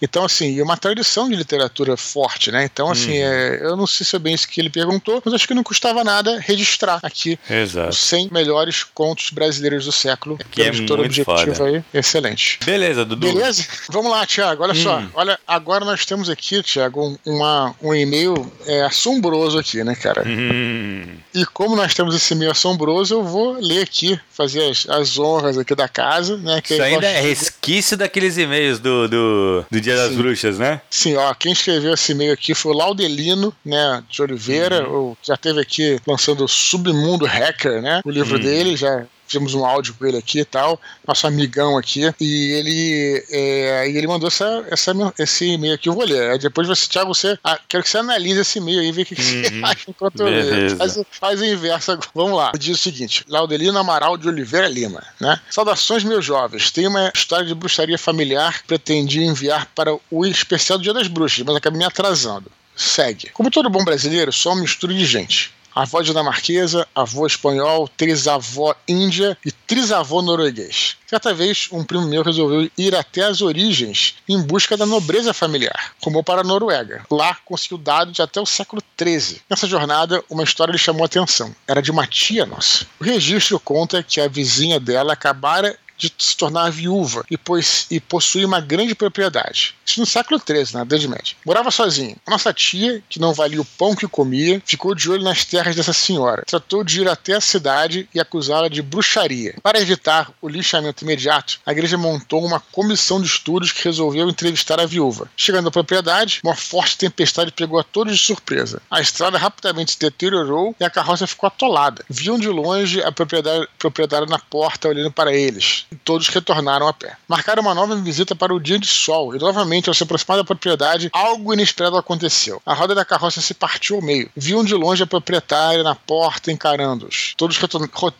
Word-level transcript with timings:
Então, 0.00 0.24
assim, 0.24 0.58
é 0.58 0.62
uma 0.62 0.76
tradição 0.76 1.28
de 1.28 1.36
literatura 1.36 1.96
forte, 1.96 2.50
né? 2.50 2.64
Então, 2.64 2.90
assim, 2.90 3.18
uhum. 3.18 3.24
é, 3.24 3.60
eu 3.62 3.76
não 3.76 3.86
sei 3.86 4.06
se 4.06 4.16
é 4.16 4.18
bem 4.18 4.34
isso 4.34 4.48
que 4.48 4.60
ele 4.60 4.70
perguntou, 4.70 5.22
mas 5.24 5.34
acho 5.34 5.46
que 5.46 5.54
não 5.54 5.62
custava 5.62 6.04
nada 6.04 6.38
registrar 6.40 7.00
aqui 7.02 7.38
Exato. 7.48 7.90
os 7.90 7.98
100 7.98 8.30
melhores 8.32 8.82
contos 8.82 9.30
brasileiros 9.30 9.84
do 9.84 9.92
século. 9.92 10.38
Que 10.50 10.62
é 10.62 10.66
editora 10.66 11.02
objetiva 11.02 11.64
aí. 11.64 11.82
Excelente. 11.92 12.58
Beleza, 12.64 13.04
Dudu. 13.04 13.26
Beleza? 13.26 13.64
Vamos 13.88 14.10
lá, 14.10 14.26
Tiago. 14.26 14.62
Olha 14.62 14.72
hum. 14.72 14.82
só. 14.82 15.02
Olha, 15.14 15.38
agora 15.46 15.84
nós 15.84 16.04
temos 16.04 16.28
aqui, 16.28 16.62
Tiago, 16.62 17.06
um, 17.06 17.18
uma, 17.26 17.74
um 17.82 17.94
e-mail 17.94 18.50
é, 18.66 18.82
assombroso 18.82 19.58
aqui, 19.58 19.82
né, 19.84 19.94
cara? 19.94 20.24
Hum. 20.26 21.04
E 21.34 21.44
como 21.46 21.76
nós 21.76 21.94
temos 21.94 22.14
esse 22.14 22.34
e-mail 22.34 22.50
assombroso, 22.50 23.14
eu 23.14 23.24
vou 23.24 23.52
ler 23.60 23.82
aqui, 23.82 24.18
fazer 24.32 24.70
as, 24.70 24.88
as 24.88 25.18
honras 25.18 25.58
aqui 25.58 25.74
da 25.74 25.88
casa, 25.88 26.36
né? 26.36 26.60
Isso 26.64 26.82
ainda 26.82 27.06
é 27.06 27.20
resquício 27.20 27.96
daqueles 27.96 28.36
e-mails 28.36 28.78
do, 28.78 29.08
do 29.08 29.39
do, 29.40 29.66
do 29.70 29.80
Dia 29.80 29.96
das 29.96 30.14
Bruxas, 30.14 30.58
né? 30.58 30.80
Sim, 30.90 31.16
ó, 31.16 31.32
quem 31.34 31.52
escreveu 31.52 31.94
esse 31.94 32.12
e-mail 32.12 32.32
aqui 32.32 32.54
foi 32.54 32.72
o 32.72 32.76
Laudelino, 32.76 33.54
né, 33.64 34.02
de 34.08 34.22
Oliveira, 34.22 34.88
uhum. 34.88 35.16
já 35.22 35.36
teve 35.36 35.60
aqui 35.60 35.98
lançando 36.06 36.46
Submundo 36.46 37.26
Hacker, 37.26 37.80
né, 37.80 38.00
o 38.04 38.10
livro 38.10 38.36
uhum. 38.36 38.42
dele, 38.42 38.76
já 38.76 39.04
fizemos 39.30 39.54
um 39.54 39.64
áudio 39.64 39.94
com 39.94 40.04
ele 40.04 40.16
aqui 40.16 40.40
e 40.40 40.44
tal, 40.44 40.80
nosso 41.06 41.26
amigão 41.26 41.78
aqui, 41.78 42.12
e 42.20 42.52
ele, 42.52 43.24
é, 43.30 43.88
e 43.88 43.96
ele 43.96 44.06
mandou 44.08 44.26
essa, 44.26 44.66
essa, 44.68 44.92
esse 45.18 45.46
e-mail 45.52 45.74
aqui, 45.74 45.88
eu 45.88 45.94
vou 45.94 46.04
ler. 46.04 46.32
Aí 46.32 46.38
depois 46.38 46.66
você, 46.66 46.88
Thiago, 46.88 47.14
você, 47.14 47.38
ah, 47.44 47.58
quero 47.68 47.84
que 47.84 47.88
você 47.88 47.98
analise 47.98 48.40
esse 48.40 48.58
e-mail 48.58 48.80
aí 48.80 48.88
e 48.88 48.92
vê 48.92 49.02
o 49.02 49.06
que, 49.06 49.14
uhum. 49.14 49.20
você 49.20 49.60
acha 49.64 49.90
enquanto 49.90 50.20
eu 50.20 50.76
faz, 50.76 50.98
faz 51.12 51.40
o 51.40 51.44
inverso 51.44 51.92
agora. 51.92 52.10
Vamos 52.12 52.36
lá. 52.36 52.52
Diz 52.58 52.76
o 52.76 52.82
seguinte: 52.82 53.24
Laudelino 53.28 53.78
Amaral 53.78 54.16
de 54.16 54.26
Oliveira 54.26 54.66
Lima, 54.66 55.02
né? 55.20 55.40
Saudações, 55.48 56.02
meus 56.02 56.24
jovens. 56.24 56.70
Tem 56.70 56.88
uma 56.88 57.12
história 57.14 57.46
de 57.46 57.54
bruxaria 57.54 57.98
familiar, 57.98 58.62
pretendi 58.66 59.22
enviar 59.22 59.66
para 59.74 59.96
o 60.10 60.26
especial 60.26 60.78
do 60.78 60.82
Dia 60.82 60.92
das 60.92 61.06
Bruxas, 61.06 61.44
mas 61.44 61.54
acabei 61.54 61.78
me 61.78 61.84
atrasando. 61.84 62.50
Segue. 62.74 63.30
Como 63.30 63.50
todo 63.50 63.70
bom 63.70 63.84
brasileiro, 63.84 64.32
sou 64.32 64.52
uma 64.52 64.62
mistura 64.62 64.92
de 64.94 65.04
gente 65.04 65.52
avó 65.74 66.02
dinamarquesa, 66.02 66.86
avô 66.94 67.26
espanhol, 67.26 67.88
trisavó 67.88 68.74
índia 68.88 69.36
e 69.44 69.52
trisavô 69.52 70.22
norueguês. 70.22 70.96
Certa 71.06 71.34
vez, 71.34 71.68
um 71.72 71.82
primo 71.82 72.06
meu 72.06 72.22
resolveu 72.22 72.70
ir 72.78 72.94
até 72.94 73.22
as 73.22 73.40
origens 73.40 74.14
em 74.28 74.40
busca 74.40 74.76
da 74.76 74.86
nobreza 74.86 75.34
familiar. 75.34 75.92
Rumou 76.00 76.22
para 76.22 76.42
a 76.42 76.44
Noruega. 76.44 77.04
Lá, 77.10 77.36
conseguiu 77.44 77.78
dados 77.78 78.14
de 78.14 78.22
até 78.22 78.40
o 78.40 78.46
século 78.46 78.80
XIII. 78.96 79.40
Nessa 79.50 79.66
jornada, 79.66 80.22
uma 80.30 80.44
história 80.44 80.70
lhe 80.70 80.78
chamou 80.78 81.02
a 81.02 81.06
atenção. 81.06 81.54
Era 81.66 81.82
de 81.82 81.90
uma 81.90 82.06
tia 82.06 82.46
nossa. 82.46 82.86
O 83.00 83.04
registro 83.04 83.58
conta 83.58 84.02
que 84.02 84.20
a 84.20 84.28
vizinha 84.28 84.78
dela 84.78 85.12
acabara 85.12 85.76
de 86.00 86.12
se 86.18 86.36
tornar 86.36 86.70
viúva 86.70 87.24
e, 87.30 87.36
pois, 87.36 87.86
e 87.90 88.00
possuir 88.00 88.46
uma 88.46 88.60
grande 88.60 88.94
propriedade. 88.94 89.74
Isso 89.84 90.00
no 90.00 90.06
século 90.06 90.40
XIII, 90.40 90.74
na 90.74 90.82
Idade 90.82 91.08
Média. 91.08 91.36
Morava 91.44 91.70
sozinha. 91.70 92.16
A 92.26 92.30
nossa 92.30 92.52
tia, 92.52 93.02
que 93.08 93.20
não 93.20 93.34
valia 93.34 93.60
o 93.60 93.64
pão 93.64 93.94
que 93.94 94.08
comia, 94.08 94.62
ficou 94.64 94.94
de 94.94 95.10
olho 95.10 95.22
nas 95.22 95.44
terras 95.44 95.76
dessa 95.76 95.92
senhora. 95.92 96.44
Tratou 96.46 96.82
de 96.82 97.00
ir 97.00 97.08
até 97.08 97.34
a 97.34 97.40
cidade 97.40 98.08
e 98.14 98.20
acusá-la 98.20 98.68
de 98.68 98.82
bruxaria. 98.82 99.56
Para 99.62 99.80
evitar 99.80 100.32
o 100.40 100.48
lixamento 100.48 101.04
imediato, 101.04 101.60
a 101.66 101.72
igreja 101.72 101.98
montou 101.98 102.44
uma 102.44 102.60
comissão 102.60 103.20
de 103.20 103.26
estudos 103.26 103.72
que 103.72 103.84
resolveu 103.84 104.28
entrevistar 104.28 104.80
a 104.80 104.86
viúva. 104.86 105.28
Chegando 105.36 105.68
à 105.68 105.70
propriedade, 105.70 106.40
uma 106.44 106.54
forte 106.54 106.96
tempestade 106.96 107.52
pegou 107.52 107.78
a 107.78 107.84
todos 107.84 108.16
de 108.16 108.24
surpresa. 108.24 108.80
A 108.90 109.00
estrada 109.00 109.38
rapidamente 109.38 109.92
se 109.92 109.98
deteriorou 109.98 110.74
e 110.78 110.84
a 110.84 110.90
carroça 110.90 111.26
ficou 111.26 111.48
atolada. 111.48 112.04
Viam 112.08 112.38
de 112.38 112.48
longe 112.48 113.02
a 113.02 113.12
propriedade, 113.12 113.68
proprietária 113.78 114.26
na 114.26 114.38
porta 114.38 114.88
olhando 114.88 115.10
para 115.10 115.34
eles 115.34 115.86
e 115.90 115.96
todos 115.96 116.28
retornaram 116.28 116.86
a 116.86 116.92
pé. 116.92 117.16
Marcaram 117.28 117.62
uma 117.62 117.74
nova 117.74 117.96
visita 117.96 118.34
para 118.34 118.54
o 118.54 118.60
dia 118.60 118.78
de 118.78 118.86
sol, 118.86 119.34
e 119.34 119.38
novamente, 119.38 119.88
ao 119.88 119.94
se 119.94 120.02
aproximar 120.02 120.38
da 120.38 120.44
propriedade, 120.44 121.10
algo 121.12 121.52
inesperado 121.52 121.96
aconteceu. 121.96 122.60
A 122.64 122.74
roda 122.74 122.94
da 122.94 123.04
carroça 123.04 123.40
se 123.40 123.54
partiu 123.54 123.96
ao 123.96 124.02
meio. 124.02 124.30
Viam 124.36 124.64
de 124.64 124.74
longe 124.74 125.02
a 125.02 125.06
proprietária 125.06 125.82
na 125.82 125.94
porta 125.94 126.52
encarando-os. 126.52 127.34
Todos 127.36 127.58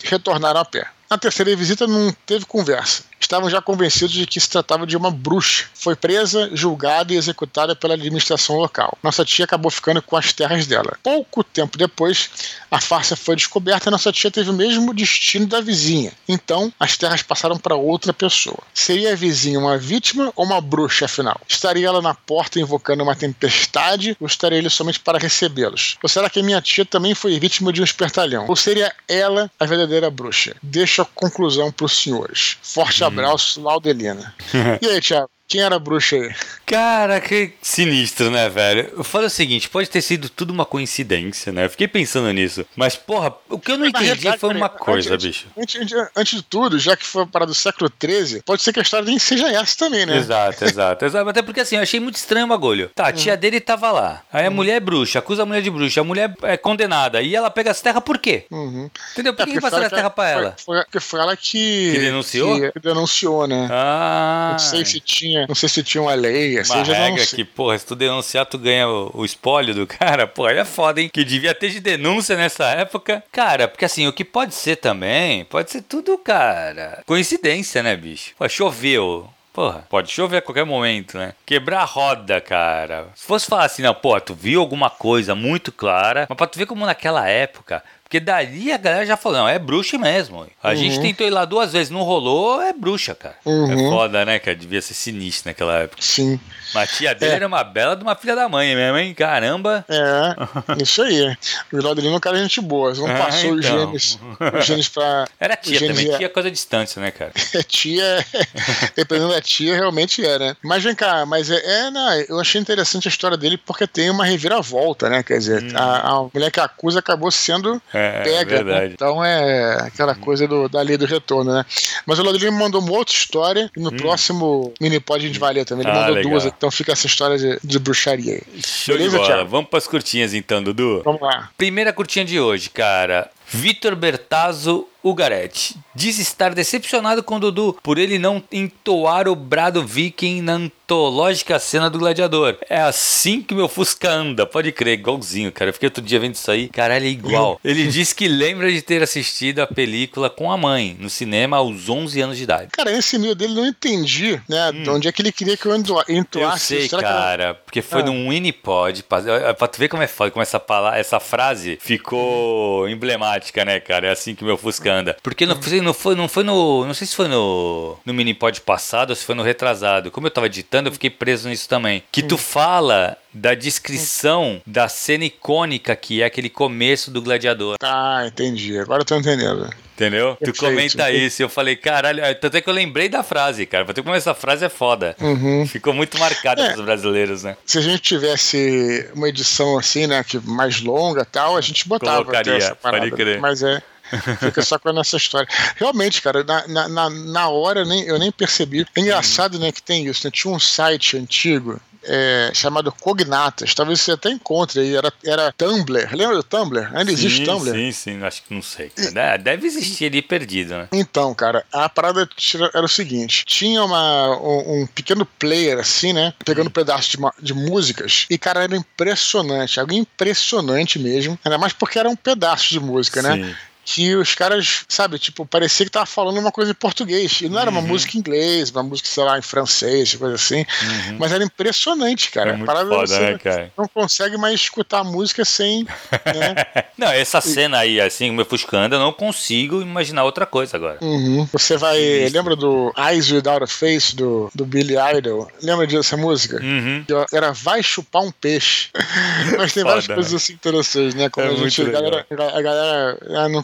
retornaram 0.04 0.60
a 0.60 0.64
pé. 0.64 0.88
Na 1.10 1.18
terceira 1.18 1.54
visita 1.56 1.86
não 1.86 2.14
teve 2.24 2.44
conversa 2.44 3.02
estavam 3.30 3.48
já 3.48 3.62
convencidos 3.62 4.12
de 4.12 4.26
que 4.26 4.40
se 4.40 4.50
tratava 4.50 4.84
de 4.84 4.96
uma 4.96 5.10
bruxa. 5.10 5.66
Foi 5.72 5.94
presa, 5.94 6.50
julgada 6.52 7.12
e 7.12 7.16
executada 7.16 7.76
pela 7.76 7.94
administração 7.94 8.56
local. 8.56 8.98
Nossa 9.02 9.24
tia 9.24 9.44
acabou 9.44 9.70
ficando 9.70 10.02
com 10.02 10.16
as 10.16 10.32
terras 10.32 10.66
dela. 10.66 10.98
Pouco 11.00 11.44
tempo 11.44 11.78
depois, 11.78 12.28
a 12.70 12.80
farsa 12.80 13.16
foi 13.16 13.36
descoberta 13.36 13.88
e 13.88 13.92
nossa 13.92 14.12
tia 14.12 14.30
teve 14.30 14.50
o 14.50 14.54
mesmo 14.54 14.92
destino 14.94 15.46
da 15.46 15.60
vizinha. 15.60 16.12
Então, 16.28 16.72
as 16.78 16.96
terras 16.96 17.22
passaram 17.22 17.58
para 17.58 17.74
outra 17.74 18.12
pessoa. 18.12 18.58
Seria 18.72 19.12
a 19.12 19.16
vizinha 19.16 19.58
uma 19.58 19.78
vítima 19.78 20.32
ou 20.36 20.44
uma 20.44 20.60
bruxa, 20.60 21.06
afinal? 21.06 21.40
Estaria 21.48 21.86
ela 21.86 22.02
na 22.02 22.14
porta 22.14 22.60
invocando 22.60 23.02
uma 23.02 23.16
tempestade 23.16 24.16
ou 24.20 24.26
estaria 24.26 24.58
ele 24.58 24.70
somente 24.70 25.00
para 25.00 25.18
recebê-los? 25.18 25.96
Ou 26.02 26.08
será 26.08 26.28
que 26.28 26.40
a 26.40 26.42
minha 26.42 26.60
tia 26.60 26.84
também 26.84 27.14
foi 27.14 27.38
vítima 27.38 27.72
de 27.72 27.80
um 27.80 27.84
espertalhão? 27.84 28.46
Ou 28.48 28.56
seria 28.56 28.92
ela 29.08 29.50
a 29.58 29.66
verdadeira 29.66 30.10
bruxa? 30.10 30.54
Deixo 30.62 31.02
a 31.02 31.04
conclusão 31.04 31.72
para 31.72 31.86
os 31.86 32.00
senhores. 32.00 32.56
Forte 32.62 33.02
abraço 33.02 33.20
Abraço, 33.30 33.60
Laudelina. 33.60 34.34
e 34.80 34.86
aí, 34.86 35.00
Thiago? 35.00 35.30
Quem 35.50 35.62
era 35.62 35.74
a 35.74 35.78
bruxa 35.80 36.14
aí? 36.14 36.32
Cara, 36.64 37.20
que 37.20 37.54
sinistro, 37.60 38.30
né, 38.30 38.48
velho? 38.48 38.88
Eu 38.96 39.02
falo 39.02 39.26
o 39.26 39.30
seguinte, 39.30 39.68
pode 39.68 39.90
ter 39.90 40.00
sido 40.00 40.28
tudo 40.28 40.52
uma 40.52 40.64
coincidência, 40.64 41.50
né? 41.50 41.64
Eu 41.64 41.70
fiquei 41.70 41.88
pensando 41.88 42.32
nisso. 42.32 42.64
Mas, 42.76 42.94
porra, 42.94 43.34
o 43.48 43.58
que 43.58 43.72
eu 43.72 43.76
não 43.76 43.86
entendi 43.86 44.30
foi 44.38 44.54
uma 44.54 44.68
coisa, 44.68 45.14
antes, 45.14 45.26
bicho. 45.26 45.48
Antes, 45.58 45.80
antes, 45.80 46.08
antes, 46.16 46.36
de 46.36 46.42
tudo, 46.44 46.78
já 46.78 46.96
que 46.96 47.04
foi 47.04 47.26
para 47.26 47.46
do 47.46 47.52
século 47.52 47.90
XIII, 48.00 48.42
pode 48.42 48.62
ser 48.62 48.72
que 48.72 48.78
a 48.78 48.82
história 48.82 49.04
nem 49.04 49.18
seja 49.18 49.50
essa 49.50 49.76
também, 49.76 50.06
né? 50.06 50.18
Exato, 50.18 50.64
exato, 50.64 51.04
exato. 51.04 51.28
Até 51.28 51.42
porque, 51.42 51.58
assim, 51.58 51.74
eu 51.74 51.82
achei 51.82 51.98
muito 51.98 52.14
estranho 52.14 52.46
o 52.46 52.48
bagulho. 52.48 52.88
Tá, 52.94 53.08
a 53.08 53.12
tia 53.12 53.34
uhum. 53.34 53.40
dele 53.40 53.58
tava 53.58 53.90
lá. 53.90 54.22
Aí 54.32 54.46
a 54.46 54.48
uhum. 54.48 54.54
mulher 54.54 54.76
é 54.76 54.80
bruxa, 54.80 55.18
acusa 55.18 55.42
a 55.42 55.46
mulher 55.46 55.62
de 55.62 55.70
bruxa. 55.70 56.00
A 56.00 56.04
mulher 56.04 56.32
é 56.44 56.56
condenada. 56.56 57.20
E 57.20 57.34
ela 57.34 57.50
pega 57.50 57.72
as 57.72 57.80
terras 57.80 58.04
por 58.04 58.18
quê? 58.18 58.46
Uhum. 58.52 58.88
Entendeu? 59.14 59.34
Por 59.34 59.42
é, 59.42 59.46
que, 59.46 59.52
que 59.54 59.60
passaram 59.60 59.86
a 59.86 59.90
terra 59.90 60.10
pra 60.10 60.28
ela? 60.28 60.54
Foi, 60.64 60.76
foi, 60.76 60.84
porque 60.84 61.00
foi 61.00 61.18
ela 61.18 61.36
que... 61.36 61.90
Que 61.92 61.98
denunciou? 61.98 62.70
Que 62.70 62.78
denunciou, 62.78 63.48
né? 63.48 63.66
Ah... 63.68 64.50
Não 64.52 64.58
sei 64.60 64.84
se 64.84 65.00
tinha... 65.00 65.39
Não 65.46 65.54
sei 65.54 65.68
se 65.68 65.82
tinha 65.82 66.02
uma 66.02 66.14
lei, 66.14 66.58
assim, 66.58 66.72
uma 66.72 66.84
regra 66.84 67.26
que, 67.26 67.44
porra, 67.44 67.78
se 67.78 67.86
tu 67.86 67.94
denunciar, 67.94 68.46
tu 68.46 68.58
ganha 68.58 68.88
o, 68.88 69.10
o 69.14 69.24
espólio 69.24 69.74
do 69.74 69.86
cara. 69.88 70.26
Pô, 70.26 70.46
aí 70.46 70.58
é 70.58 70.64
foda, 70.64 71.00
hein? 71.00 71.10
Que 71.12 71.24
devia 71.24 71.54
ter 71.54 71.70
de 71.70 71.80
denúncia 71.80 72.36
nessa 72.36 72.64
época. 72.66 73.22
Cara, 73.32 73.68
porque 73.68 73.84
assim, 73.84 74.06
o 74.06 74.12
que 74.12 74.24
pode 74.24 74.54
ser 74.54 74.76
também, 74.76 75.44
pode 75.44 75.70
ser 75.70 75.82
tudo, 75.82 76.16
cara. 76.18 77.02
Coincidência, 77.06 77.82
né, 77.82 77.96
bicho? 77.96 78.32
Pô, 78.38 78.48
choveu. 78.48 79.28
Porra, 79.52 79.84
pode 79.90 80.10
chover 80.10 80.36
a 80.38 80.42
qualquer 80.42 80.64
momento, 80.64 81.18
né? 81.18 81.34
Quebrar 81.44 81.80
a 81.80 81.84
roda, 81.84 82.40
cara. 82.40 83.08
Se 83.16 83.26
fosse 83.26 83.46
falar 83.46 83.64
assim, 83.64 83.82
não, 83.82 83.92
pô, 83.92 84.18
tu 84.20 84.32
viu 84.32 84.60
alguma 84.60 84.88
coisa 84.88 85.34
muito 85.34 85.72
clara, 85.72 86.26
mas 86.28 86.38
pra 86.38 86.46
tu 86.46 86.56
ver 86.58 86.66
como 86.66 86.86
naquela 86.86 87.28
época 87.28 87.82
porque 88.10 88.18
dali 88.18 88.72
a 88.72 88.76
galera 88.76 89.06
já 89.06 89.16
falou, 89.16 89.38
não, 89.38 89.48
é 89.48 89.56
bruxa 89.56 89.96
mesmo. 89.96 90.44
A 90.60 90.70
uhum. 90.70 90.74
gente 90.74 91.00
tentou 91.00 91.24
ir 91.24 91.30
lá 91.30 91.44
duas 91.44 91.72
vezes, 91.72 91.90
não 91.90 92.02
rolou, 92.02 92.60
é 92.60 92.72
bruxa, 92.72 93.14
cara. 93.14 93.36
Uhum. 93.44 93.70
É 93.72 93.88
foda, 93.88 94.24
né, 94.24 94.40
cara? 94.40 94.56
Devia 94.56 94.82
ser 94.82 94.94
sinistro 94.94 95.48
naquela 95.48 95.78
época. 95.78 96.02
Sim. 96.02 96.40
Mas 96.74 96.90
a 96.90 96.92
tia 96.92 97.14
dele 97.14 97.32
é. 97.32 97.34
era 97.36 97.46
uma 97.46 97.62
bela 97.62 97.94
de 97.94 98.02
uma 98.02 98.16
filha 98.16 98.34
da 98.34 98.48
mãe 98.48 98.74
mesmo, 98.74 98.98
hein? 98.98 99.14
Caramba. 99.14 99.84
É, 99.88 100.82
isso 100.82 101.02
aí. 101.02 101.24
O 101.72 101.76
Vilão 101.76 101.94
dele 101.94 102.08
não 102.08 102.16
é 102.16 102.20
cara 102.20 102.36
gente 102.36 102.60
boa. 102.60 102.92
Não 102.94 103.06
ah, 103.06 103.14
passou 103.14 103.56
então. 103.56 103.92
os, 103.92 104.02
genes, 104.02 104.18
os 104.58 104.66
genes 104.66 104.88
pra. 104.88 105.28
Era 105.38 105.54
tia 105.54 105.78
também, 105.78 106.06
tia 106.16 106.26
é 106.26 106.28
coisa 106.28 106.50
distância, 106.50 107.00
né, 107.00 107.12
cara? 107.12 107.30
É 107.54 107.62
tia, 107.62 108.24
dependendo 108.96 109.30
da 109.30 109.40
tia, 109.40 109.74
realmente 109.74 110.24
é, 110.24 110.38
né? 110.38 110.56
Mas 110.62 110.82
vem 110.82 110.94
cá, 110.94 111.26
mas 111.26 111.50
é, 111.50 111.58
é 111.58 111.90
não, 111.90 112.12
eu 112.28 112.40
achei 112.40 112.60
interessante 112.60 113.06
a 113.06 113.10
história 113.10 113.36
dele 113.36 113.56
porque 113.56 113.86
tem 113.86 114.08
uma 114.08 114.24
reviravolta, 114.24 115.08
né? 115.08 115.22
Quer 115.22 115.38
dizer, 115.38 115.62
hum. 115.62 115.72
a, 115.74 116.10
a 116.10 116.22
mulher 116.32 116.50
que 116.50 116.60
acusa 116.60 116.98
acabou 116.98 117.30
sendo. 117.30 117.80
É 117.92 117.99
é, 118.00 118.22
pega. 118.22 118.64
Né? 118.64 118.86
Então 118.86 119.24
é 119.24 119.78
aquela 119.82 120.14
coisa 120.14 120.46
do, 120.46 120.68
da 120.68 120.80
lei 120.82 120.96
do 120.96 121.06
retorno, 121.06 121.52
né? 121.52 121.64
Mas 122.06 122.18
o 122.18 122.22
Ladrilho 122.22 122.52
me 122.52 122.58
mandou 122.58 122.80
uma 122.80 122.92
outra 122.92 123.14
história 123.14 123.70
e 123.76 123.80
no 123.80 123.90
hum. 123.90 123.96
próximo 123.96 124.72
mini 124.80 125.00
pod 125.00 125.24
a 125.24 125.28
gente 125.28 125.38
vai 125.38 125.52
ler 125.52 125.64
também. 125.64 125.86
Ele 125.86 125.96
ah, 125.96 126.00
mandou 126.00 126.14
legal. 126.14 126.30
duas, 126.32 126.44
então 126.46 126.70
fica 126.70 126.92
essa 126.92 127.06
história 127.06 127.38
de, 127.38 127.58
de 127.62 127.78
bruxaria 127.78 128.34
aí. 128.34 128.62
Show 128.62 128.94
Beleza, 128.94 129.10
de 129.10 129.16
bola. 129.16 129.28
Thiago? 129.28 129.50
Vamos 129.50 129.70
pras 129.70 129.86
curtinhas 129.86 130.34
então, 130.34 130.62
Dudu? 130.62 131.02
Vamos 131.04 131.20
lá. 131.20 131.50
Primeira 131.56 131.92
curtinha 131.92 132.24
de 132.24 132.40
hoje, 132.40 132.70
cara. 132.70 133.30
Vitor 133.52 133.96
Bertazzo 133.96 134.86
Ugaretti 135.02 135.76
diz 135.94 136.18
estar 136.18 136.54
decepcionado 136.54 137.22
com 137.22 137.40
Dudu 137.40 137.76
por 137.82 137.98
ele 137.98 138.18
não 138.18 138.42
entoar 138.52 139.28
o 139.28 139.34
brado 139.34 139.84
viking 139.84 140.40
na 140.42 140.54
antológica 140.54 141.58
cena 141.58 141.88
do 141.88 141.98
gladiador. 141.98 142.56
É 142.68 142.80
assim 142.80 143.42
que 143.42 143.54
meu 143.54 143.68
Fusca 143.68 144.10
anda, 144.10 144.46
pode 144.46 144.72
crer, 144.72 144.98
igualzinho, 144.98 145.50
cara. 145.52 145.70
Eu 145.70 145.72
fiquei 145.72 145.86
outro 145.88 146.02
dia 146.02 146.18
vendo 146.18 146.34
isso 146.34 146.50
aí, 146.50 146.68
caralho, 146.68 147.06
é 147.06 147.08
igual. 147.08 147.60
Ele 147.64 147.86
diz 147.86 148.12
que 148.12 148.28
lembra 148.28 148.70
de 148.70 148.82
ter 148.82 149.02
assistido 149.02 149.60
a 149.60 149.66
película 149.66 150.28
com 150.28 150.50
a 150.50 150.56
mãe, 150.56 150.96
no 150.98 151.08
cinema, 151.08 151.56
aos 151.56 151.88
11 151.88 152.20
anos 152.20 152.36
de 152.36 152.42
idade. 152.42 152.70
Cara, 152.72 152.92
esse 152.92 153.18
meio 153.18 153.34
dele 153.34 153.54
não 153.54 153.66
entendi, 153.66 154.40
né? 154.48 154.70
Hum. 154.70 154.82
De 154.82 154.90
onde 154.90 155.08
é 155.08 155.12
que 155.12 155.22
ele 155.22 155.32
queria 155.32 155.56
que 155.56 155.66
eu 155.66 155.76
entoasse. 155.76 156.74
Eu 156.74 156.80
sei, 156.80 156.88
cara, 156.88 157.42
era... 157.42 157.54
porque 157.54 157.82
foi 157.82 158.02
ah. 158.02 158.06
num 158.06 158.28
Winipod, 158.28 159.04
pra 159.04 159.68
tu 159.68 159.78
ver 159.78 159.88
como 159.88 160.02
é 160.02 160.06
foda, 160.06 160.30
como 160.30 160.42
essa, 160.42 160.58
palavra, 160.58 160.98
essa 160.98 161.20
frase 161.20 161.78
ficou 161.80 162.88
emblemática, 162.88 163.39
né, 163.64 163.80
cara? 163.80 164.08
É 164.08 164.10
assim 164.10 164.34
que 164.34 164.44
meu 164.44 164.56
Fusca 164.56 164.92
anda. 164.92 165.16
Porque 165.22 165.46
não, 165.46 165.54
uhum. 165.56 165.82
não, 165.82 165.94
foi, 165.94 166.14
não 166.14 166.28
foi 166.28 166.44
no. 166.44 166.84
Não 166.86 166.94
sei 166.94 167.06
se 167.06 167.14
foi 167.16 167.28
no, 167.28 167.96
no 168.04 168.14
mini-pod 168.14 168.60
passado 168.60 169.10
ou 169.10 169.16
se 169.16 169.24
foi 169.24 169.34
no 169.34 169.42
retrasado. 169.42 170.10
Como 170.10 170.26
eu 170.26 170.30
tava 170.30 170.46
editando, 170.46 170.88
eu 170.88 170.92
fiquei 170.92 171.10
preso 171.10 171.48
nisso 171.48 171.68
também. 171.68 172.02
Que 172.10 172.22
tu 172.22 172.36
fala 172.36 173.16
da 173.32 173.54
descrição 173.54 174.60
da 174.66 174.88
cena 174.88 175.24
icônica 175.24 175.94
que 175.94 176.22
é 176.22 176.24
aquele 176.24 176.50
começo 176.50 177.10
do 177.10 177.22
gladiador. 177.22 177.76
Ah, 177.82 178.24
entendi. 178.26 178.78
Agora 178.78 179.02
eu 179.02 179.06
tô 179.06 179.16
entendendo. 179.16 179.70
Entendeu? 180.00 180.38
Tu 180.42 180.54
comenta 180.54 181.10
isso 181.10 181.42
eu 181.42 181.48
falei, 181.48 181.76
caralho, 181.76 182.22
tanto 182.40 182.56
é 182.56 182.60
que 182.62 182.70
eu 182.70 182.72
lembrei 182.72 183.06
da 183.06 183.22
frase, 183.22 183.66
cara. 183.66 183.84
Pra 183.84 183.92
ter 183.92 184.02
como 184.02 184.14
essa 184.14 184.34
frase 184.34 184.64
é 184.64 184.70
foda. 184.70 185.14
Uhum. 185.20 185.66
Ficou 185.66 185.92
muito 185.92 186.18
marcada 186.18 186.62
é, 186.62 186.70
pros 186.70 186.84
brasileiros, 186.84 187.42
né? 187.42 187.54
Se 187.66 187.76
a 187.76 187.82
gente 187.82 188.00
tivesse 188.00 189.10
uma 189.14 189.28
edição 189.28 189.78
assim, 189.78 190.06
né, 190.06 190.24
que 190.24 190.38
mais 190.40 190.80
longa 190.80 191.24
tal, 191.26 191.54
a 191.54 191.60
gente 191.60 191.86
botava. 191.86 192.24
Colocaria, 192.24 192.74
pode 192.76 193.10
crer. 193.10 193.40
Mas 193.40 193.62
é. 193.62 193.82
Fica 194.40 194.62
só 194.62 194.78
com 194.78 194.88
essa 194.98 195.16
história. 195.18 195.46
Realmente, 195.76 196.20
cara, 196.20 196.42
na, 196.42 196.88
na, 196.88 197.10
na 197.10 197.48
hora 197.48 197.84
nem, 197.84 198.02
eu 198.04 198.18
nem 198.18 198.32
percebi. 198.32 198.86
É 198.96 199.00
engraçado, 199.00 199.58
né, 199.58 199.70
que 199.70 199.82
tem 199.82 200.06
isso, 200.06 200.26
né? 200.26 200.30
Tinha 200.32 200.52
um 200.52 200.58
site 200.58 201.16
antigo 201.16 201.80
é, 202.04 202.50
chamado 202.54 202.92
Cognatas. 202.92 203.74
Talvez 203.74 204.00
você 204.00 204.12
até 204.12 204.30
encontre 204.30 204.80
aí. 204.80 204.94
Era, 204.94 205.12
era 205.24 205.52
Tumblr. 205.52 206.08
Lembra 206.12 206.36
do 206.36 206.42
Tumblr? 206.42 206.86
Ainda 206.94 207.06
sim, 207.06 207.12
existe 207.12 207.44
Tumblr? 207.44 207.74
Sim, 207.74 207.92
sim, 207.92 208.22
acho 208.22 208.42
que 208.42 208.54
não 208.54 208.62
sei. 208.62 208.90
E, 208.96 209.38
Deve 209.38 209.66
existir 209.66 210.06
ali 210.06 210.22
perdido, 210.22 210.76
né? 210.76 210.88
Então, 210.92 211.34
cara, 211.34 211.64
a 211.72 211.88
parada 211.88 212.28
era 212.74 212.84
o 212.84 212.88
seguinte: 212.88 213.44
tinha 213.46 213.82
uma, 213.84 214.36
um, 214.38 214.82
um 214.82 214.86
pequeno 214.86 215.24
player 215.24 215.78
assim, 215.78 216.12
né? 216.12 216.32
Pegando 216.44 216.68
um 216.68 216.72
pedaço 216.72 217.10
de, 217.10 217.18
de 217.40 217.54
músicas. 217.54 218.26
E, 218.30 218.38
cara, 218.38 218.64
era 218.64 218.76
impressionante. 218.76 219.78
Algo 219.80 219.92
impressionante 219.92 220.98
mesmo. 220.98 221.38
Ainda 221.44 221.58
mais 221.58 221.72
porque 221.72 221.98
era 221.98 222.08
um 222.08 222.16
pedaço 222.16 222.70
de 222.70 222.80
música, 222.80 223.22
né? 223.22 223.34
sim. 223.34 223.40
né? 223.42 223.56
Que 223.84 224.14
os 224.14 224.34
caras, 224.34 224.84
sabe, 224.88 225.18
tipo, 225.18 225.44
parecia 225.46 225.84
que 225.86 225.92
tava 225.92 226.06
falando 226.06 226.38
uma 226.38 226.52
coisa 226.52 226.70
em 226.70 226.74
português. 226.74 227.40
E 227.40 227.48
não 227.48 227.58
era 227.58 227.70
uma 227.70 227.80
uhum. 227.80 227.88
música 227.88 228.16
em 228.16 228.20
inglês, 228.20 228.70
uma 228.70 228.82
música, 228.82 229.08
sei 229.08 229.24
lá, 229.24 229.38
em 229.38 229.42
francês, 229.42 230.14
coisa 230.14 230.34
assim. 230.34 230.60
Uhum. 230.60 231.16
Mas 231.18 231.32
era 231.32 231.42
impressionante, 231.42 232.30
cara. 232.30 232.50
É 232.50 232.52
muito 232.52 232.66
Parada 232.66 232.88
foda, 232.88 233.06
você 233.06 233.20
né, 233.20 233.38
cara? 233.38 233.72
Não 233.76 233.88
consegue 233.88 234.36
mais 234.36 234.54
escutar 234.54 235.00
a 235.00 235.04
música 235.04 235.44
sem. 235.44 235.84
Né? 235.84 236.84
não, 236.96 237.08
essa 237.08 237.40
cena 237.40 237.78
aí, 237.78 238.00
assim, 238.00 238.30
me 238.30 238.42
ofuscando, 238.42 238.94
eu 238.94 239.00
não 239.00 239.12
consigo 239.12 239.80
imaginar 239.80 240.24
outra 240.24 240.46
coisa 240.46 240.76
agora. 240.76 240.98
Uhum. 241.00 241.48
Você 241.52 241.76
vai. 241.76 241.98
Isso. 242.00 242.34
Lembra 242.34 242.54
do 242.54 242.92
Eyes 242.96 243.30
Without 243.30 243.64
a 243.64 243.66
Face 243.66 244.14
do, 244.14 244.50
do 244.54 244.64
Billy 244.64 244.94
Idol? 245.16 245.50
Lembra 245.62 245.86
dessa 245.86 246.16
música? 246.16 246.60
Uhum. 246.62 247.04
Era 247.32 247.52
Vai 247.52 247.82
Chupar 247.82 248.22
um 248.22 248.30
Peixe. 248.30 248.90
Mas 249.56 249.72
tem 249.72 249.82
foda, 249.82 249.94
várias 249.94 250.06
coisas 250.06 250.34
assim 250.34 250.52
interessantes, 250.52 251.14
né? 251.14 251.28
Como 251.28 251.46
é 251.46 251.50
a 251.50 251.54
gente. 251.54 251.82
A 251.82 251.90
galera, 251.90 252.26
a 252.30 252.62
galera 252.62 253.18
ah, 253.36 253.48
não 253.48 253.62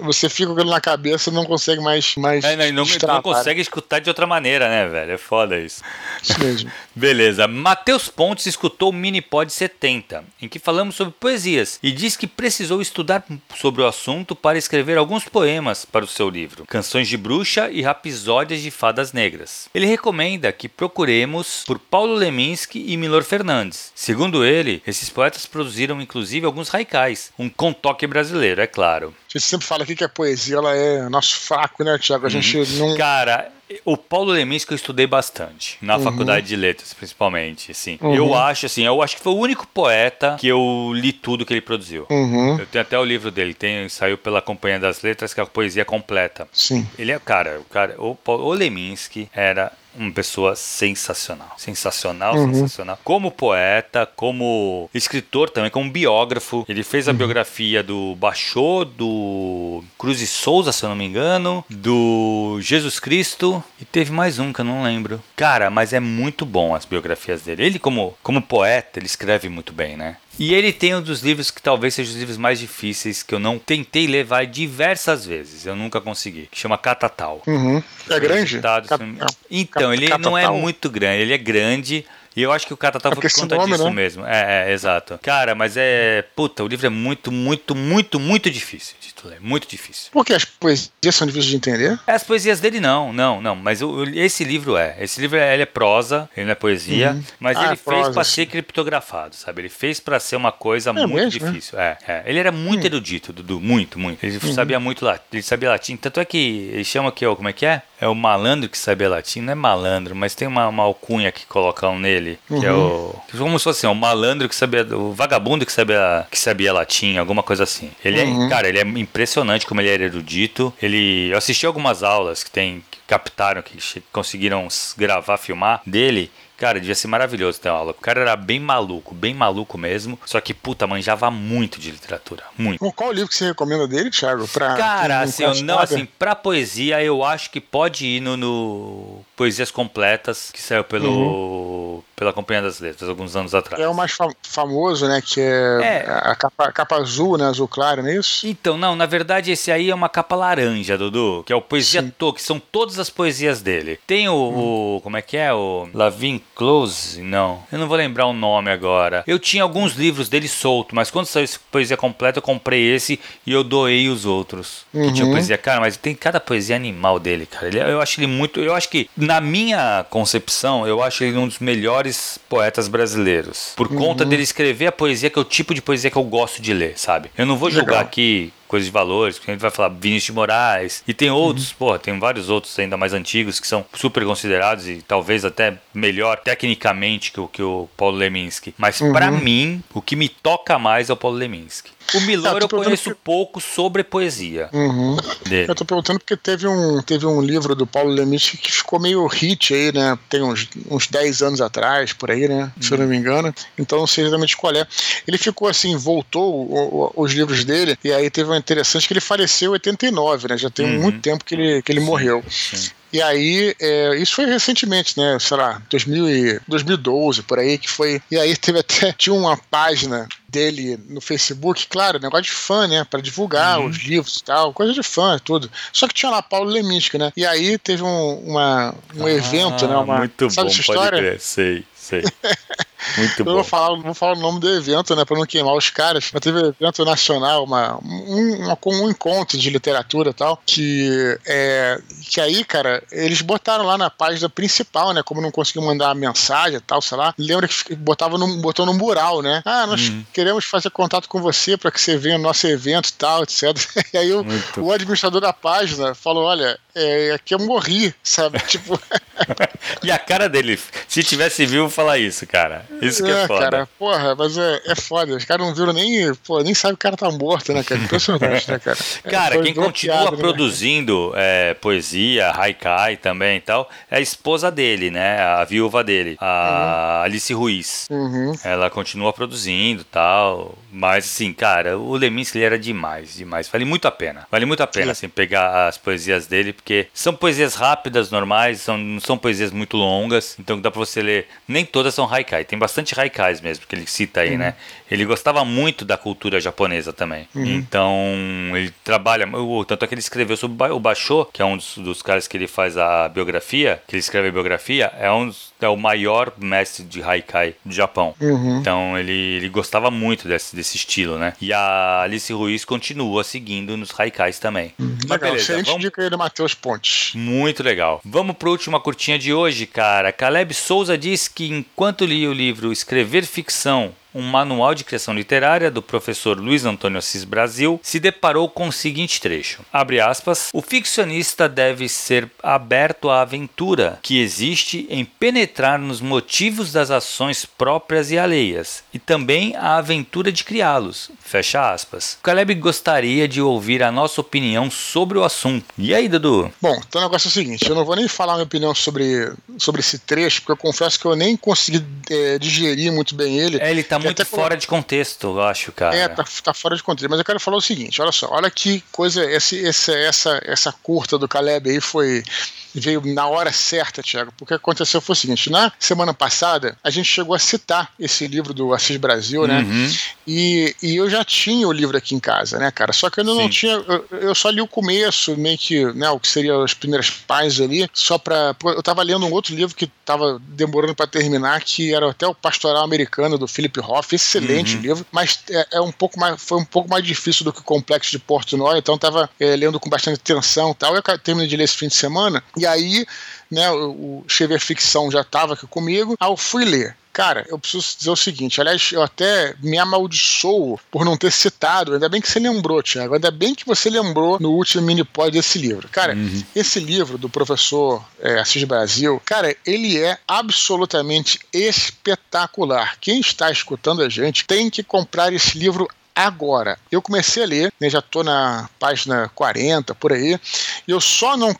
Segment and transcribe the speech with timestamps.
[0.00, 2.16] você fica com ele na cabeça e não consegue mais.
[2.16, 5.12] mais é, não, não, não, consegue escutar de outra maneira, né, velho?
[5.12, 5.82] É foda isso.
[6.22, 6.70] Isso mesmo.
[6.94, 7.46] Beleza.
[7.46, 12.82] Matheus Pontes escutou o Minipod 70, em que falamos sobre poesias, e diz que precisou
[12.82, 13.24] estudar
[13.56, 17.82] sobre o assunto para escrever alguns poemas para o seu livro, Canções de Bruxa e
[17.82, 19.68] Rapisódias de Fadas Negras.
[19.74, 23.92] Ele recomenda que procuremos por Paulo Leminski e Milor Fernandes.
[23.94, 29.14] Segundo ele, esses poetas produziram inclusive alguns haikais, um com toque brasileiro, é claro.
[29.38, 32.26] Gente sempre fala aqui que a poesia ela é nosso fraco, né, Tiago?
[32.26, 32.88] A gente uhum.
[32.88, 32.96] não.
[32.96, 33.52] Cara,
[33.84, 36.02] o Paulo Leminski eu estudei bastante, na uhum.
[36.02, 37.98] faculdade de letras, principalmente, assim.
[38.00, 38.14] Uhum.
[38.14, 41.54] Eu acho, assim, eu acho que foi o único poeta que eu li tudo que
[41.54, 42.04] ele produziu.
[42.10, 42.58] Uhum.
[42.58, 45.46] Eu tenho até o livro dele, tem, saiu pela Companhia das Letras, que é a
[45.46, 46.48] poesia completa.
[46.52, 46.84] Sim.
[46.98, 51.54] Ele é, cara, o cara, o, o Leminski era uma pessoa sensacional.
[51.56, 52.54] Sensacional, uhum.
[52.54, 52.98] sensacional.
[53.04, 56.64] Como poeta, como escritor também, como biógrafo.
[56.68, 57.16] Ele fez a uhum.
[57.18, 63.62] biografia do Bachô, do Cruz e Souza, se eu não me engano, do Jesus Cristo
[63.80, 65.22] e teve mais um que eu não lembro.
[65.36, 67.64] Cara, mas é muito bom as biografias dele.
[67.64, 70.16] Ele como, como poeta, ele escreve muito bem, né?
[70.38, 73.40] E ele tem um dos livros que talvez seja os livros mais difíceis que eu
[73.40, 75.66] não tentei levar diversas vezes.
[75.66, 76.48] Eu nunca consegui.
[76.50, 77.42] Que chama Catatal.
[77.46, 77.82] Uhum.
[78.08, 78.60] É grande?
[78.60, 78.86] Cat...
[79.50, 80.30] Então, ele Catatal.
[80.30, 81.22] não é muito grande.
[81.22, 82.06] Ele é grande.
[82.38, 83.90] E eu acho que o Catatal é foi por conta nome, disso né?
[83.90, 84.24] mesmo.
[84.24, 85.18] É, é, exato.
[85.20, 86.22] Cara, mas é.
[86.36, 89.40] Puta, o livro é muito, muito, muito, muito difícil de ler.
[89.40, 90.10] Muito difícil.
[90.12, 91.98] Por que as poesias são difíceis de entender?
[92.06, 93.56] As poesias dele não, não, não.
[93.56, 94.96] Mas o, esse livro é.
[95.00, 97.12] Esse livro é, ele é prosa, ele não é poesia.
[97.12, 97.24] Uhum.
[97.40, 99.62] Mas ah, ele é fez para ser criptografado, sabe?
[99.62, 101.78] Ele fez para ser uma coisa é muito mesmo, difícil.
[101.78, 102.86] É, é, Ele era muito hum.
[102.86, 103.60] erudito, Dudu.
[103.60, 104.24] Muito, muito.
[104.24, 104.52] Ele uhum.
[104.52, 105.24] sabia muito latim.
[105.32, 105.96] Ele sabia latim.
[105.96, 107.82] Tanto é que ele chama que, como é que é?
[108.00, 109.40] É o malandro que sabia latim.
[109.40, 112.38] Não é malandro, mas tem uma, uma alcunha que colocam nele.
[112.46, 113.10] Que é uhum.
[113.10, 113.22] o.
[113.36, 114.86] Como se fosse assim, o malandro que sabia.
[114.96, 117.90] O vagabundo que sabia, que sabia latim, alguma coisa assim.
[118.04, 118.48] Ele é, uhum.
[118.48, 120.72] cara, ele é impressionante como ele era erudito.
[120.80, 121.30] Ele.
[121.30, 122.84] Eu assisti algumas aulas que tem.
[122.90, 123.78] Que captaram, que
[124.12, 126.30] conseguiram gravar, filmar dele.
[126.58, 127.90] Cara, devia ser maravilhoso ter uma aula.
[127.92, 130.18] O cara era bem maluco, bem maluco mesmo.
[130.26, 132.42] Só que, puta, manjava muito de literatura.
[132.58, 132.80] Muito.
[132.92, 134.46] Qual o livro que você recomenda dele, Thiago?
[134.48, 139.24] Pra cara, assim, eu, não, assim, pra poesia, eu acho que pode ir no, no
[139.36, 142.02] Poesias Completas, que saiu pelo, uhum.
[142.18, 143.80] Pela Companhia das Letras, alguns anos atrás.
[143.82, 145.22] É o mais famoso, né?
[145.24, 146.04] Que é, é.
[146.08, 147.46] a capa, capa, azul, né?
[147.46, 148.46] Azul claro, não é isso?
[148.46, 152.02] Então, não, na verdade, esse aí é uma capa laranja, Dudu, que é o Poesia
[152.18, 154.00] Tô, que são todas as poesias dele.
[154.06, 154.96] Tem o, uhum.
[154.96, 155.52] o como é que é?
[155.52, 157.22] O Lavin Close?
[157.22, 157.62] Não.
[157.70, 159.22] Eu não vou lembrar o nome agora.
[159.26, 163.20] Eu tinha alguns livros dele solto, mas quando saiu esse poesia completa, eu comprei esse
[163.46, 164.84] e eu doei os outros.
[164.92, 165.06] Uhum.
[165.06, 165.32] Que tinha uhum.
[165.32, 167.68] poesia, cara, mas tem cada poesia animal dele, cara.
[167.68, 168.60] Ele, eu acho ele muito.
[168.60, 172.07] Eu acho que, na minha concepção, eu acho ele um dos melhores
[172.48, 173.72] poetas brasileiros.
[173.76, 173.96] Por uhum.
[173.96, 176.72] conta dele escrever a poesia, que é o tipo de poesia que eu gosto de
[176.72, 177.30] ler, sabe?
[177.36, 177.84] Eu não vou Legal.
[177.84, 181.30] julgar aqui coisas de valores, porque a gente vai falar Vinícius de Moraes, e tem
[181.30, 181.76] outros, uhum.
[181.78, 186.38] porra, tem vários outros ainda mais antigos que são super considerados e talvez até melhor
[186.38, 188.74] tecnicamente que o, que o Paulo Leminski.
[188.78, 189.12] Mas uhum.
[189.12, 191.98] para mim, o que me toca mais é o Paulo Leminski.
[192.14, 193.16] O Milor eu conheço que...
[193.16, 194.70] pouco sobre poesia.
[194.72, 195.16] Uhum.
[195.50, 199.26] Eu tô perguntando porque teve um, teve um livro do Paulo Leminski que ficou meio
[199.26, 200.18] hit aí, né?
[200.28, 202.72] Tem uns, uns 10 anos atrás, por aí, né?
[202.80, 203.54] Se eu não me engano.
[203.76, 204.86] Então não sei exatamente qual é.
[205.26, 209.12] Ele ficou assim, voltou o, o, os livros dele, e aí teve uma interessante que
[209.12, 210.58] ele faleceu em 89, né?
[210.58, 211.02] Já tem uhum.
[211.02, 212.44] muito tempo que ele, que ele morreu.
[212.48, 212.90] Sim.
[213.10, 215.38] E aí, é, isso foi recentemente, né?
[215.40, 218.20] Sei lá, 2000 e, 2012, por aí, que foi.
[218.30, 219.12] E aí teve até.
[219.12, 223.04] Tinha uma página dele no Facebook, claro, negócio de fã, né?
[223.04, 223.86] Pra divulgar uhum.
[223.86, 225.70] os livros e tal, coisa de fã, tudo.
[225.92, 227.32] Só que tinha lá Paulo Leminski, né?
[227.36, 229.96] E aí teve um, uma, um ah, evento, né?
[229.96, 231.10] Uma, muito sabe bom, essa história?
[231.10, 232.22] Pode crer, sei, sei.
[233.16, 233.54] Muito eu bom.
[233.54, 236.30] vou falar, vou falar o nome do evento, né, pra não queimar os caras.
[236.32, 241.38] Mas teve um evento nacional, uma, um, uma, um encontro de literatura e tal, que,
[241.46, 246.14] é, que aí, cara, eles botaram lá na página principal, né, como não conseguiam mandar
[246.14, 247.34] mensagem e tal, sei lá.
[247.38, 249.62] Lembra que botava no, botou no mural, né?
[249.64, 250.24] Ah, nós uhum.
[250.32, 253.68] queremos fazer contato com você para que você venha no nosso evento e tal, etc.
[254.12, 254.44] E aí o,
[254.78, 258.58] o administrador da página falou: olha, é, aqui eu morri, sabe?
[258.66, 259.00] tipo.
[260.02, 262.84] e a cara dele, se tivesse vivo, falar isso, cara.
[263.00, 263.70] Isso que é, é foda.
[263.70, 265.36] Cara, porra, mas é, é foda.
[265.36, 266.34] Os caras não viram nem.
[266.46, 268.00] Pô, nem sabe que o cara tá morto, né, cara?
[268.00, 268.98] Impressionante, né, cara?
[269.28, 270.36] Cara, quem continua né?
[270.36, 271.70] produzindo né?
[271.70, 275.40] é, poesia, haikai também e tal, é a esposa dele, né?
[275.40, 277.24] A viúva dele, a uhum.
[277.24, 278.06] Alice Ruiz.
[278.10, 278.52] Uhum.
[278.64, 280.76] Ela continua produzindo tal.
[280.90, 283.68] Mas, assim, cara, o Leminski ele era demais, demais.
[283.68, 284.46] Vale muito a pena.
[284.50, 288.96] Vale muito a pena, assim, pegar as poesias dele, porque são poesias rápidas, normais, são,
[288.96, 291.48] não são poesias muito longas, então dá pra você ler.
[291.66, 294.58] Nem todas são haikai, tem bastante haikais mesmo, que ele cita aí, uhum.
[294.58, 294.74] né?
[295.10, 297.48] Ele gostava muito da cultura japonesa também.
[297.54, 297.64] Uhum.
[297.64, 298.12] Então,
[298.74, 299.46] ele trabalha.
[299.86, 302.56] Tanto é que ele escreveu sobre o Basho, que é um dos, dos caras que
[302.56, 305.50] ele faz a biografia, que ele escreve a biografia, é um
[305.80, 308.34] é o maior mestre de haikai do Japão.
[308.40, 308.80] Uhum.
[308.80, 311.52] Então ele, ele gostava muito desse, desse estilo, né?
[311.60, 314.92] E a Alice Ruiz continua seguindo nos haikais também.
[314.98, 315.16] Uhum.
[315.22, 316.02] Mas legal, beleza, excelente vamos...
[316.02, 317.32] dica aí do Matheus Pontes.
[317.34, 318.20] Muito legal.
[318.24, 320.32] Vamos para a última curtinha de hoje, cara.
[320.32, 325.90] Caleb Souza diz que enquanto lia o livro Escrever Ficção um manual de criação literária
[325.90, 330.82] do professor Luiz Antônio Assis Brasil, se deparou com o seguinte trecho: abre aspas, o
[330.82, 338.30] ficcionista deve ser aberto à aventura que existe em penetrar nos motivos das ações próprias
[338.30, 341.30] e alheias, e também a aventura de criá-los.
[341.40, 342.36] Fecha aspas.
[342.40, 345.86] O Caleb gostaria de ouvir a nossa opinião sobre o assunto.
[345.96, 346.70] E aí, Dudu?
[346.80, 349.52] Bom, então o negócio é o seguinte: eu não vou nem falar minha opinião sobre,
[349.78, 353.78] sobre esse trecho, porque eu confesso que eu nem consegui é, digerir muito bem ele.
[353.80, 356.14] É, ele tá muito fora de contexto, eu acho, cara.
[356.14, 357.30] É, tá, tá, fora de contexto.
[357.30, 359.44] Mas eu quero falar o seguinte: olha só, olha que coisa.
[359.50, 362.42] Esse, esse, essa, essa curta do Caleb aí foi
[362.98, 367.26] veio na hora certa, Tiago, porque aconteceu foi o seguinte: na semana passada, a gente
[367.26, 369.80] chegou a citar esse livro do Assis Brasil, né?
[369.80, 370.12] Uhum.
[370.46, 373.12] E, e eu já tinha o livro aqui em casa, né, cara?
[373.12, 373.92] Só que eu ainda não tinha.
[373.92, 377.80] Eu, eu, só li o começo, meio que, né, o que seria as primeiras páginas
[377.80, 378.74] ali, só pra.
[378.84, 382.54] Eu tava lendo um outro livro que tava demorando para terminar, que era até o
[382.54, 385.02] Pastoral Americano do Philip Hoff, excelente uhum.
[385.02, 387.84] livro, mas é, é, um pouco mais, foi um pouco mais difícil do que o
[387.84, 391.14] Complexo de Portnoy, então tava é, lendo com bastante atenção e tal.
[391.14, 393.26] Eu terminei de ler esse fim de semana, e aí,
[393.70, 397.16] né, o, o Chever Ficção já estava aqui comigo, aí eu fui ler.
[397.38, 402.14] Cara, eu preciso dizer o seguinte: aliás, eu até me amaldiçoo por não ter citado.
[402.14, 403.34] Ainda bem que você lembrou, Tiago.
[403.34, 406.08] Ainda bem que você lembrou no último mini pod desse livro.
[406.08, 406.64] Cara, uhum.
[406.74, 413.16] esse livro do professor é, Assis Brasil, cara, ele é absolutamente espetacular.
[413.20, 416.08] Quem está escutando a gente tem que comprar esse livro
[416.46, 416.98] agora.
[417.10, 420.58] Eu comecei a ler, né, já estou na página 40, por aí,
[421.06, 421.74] e eu só não,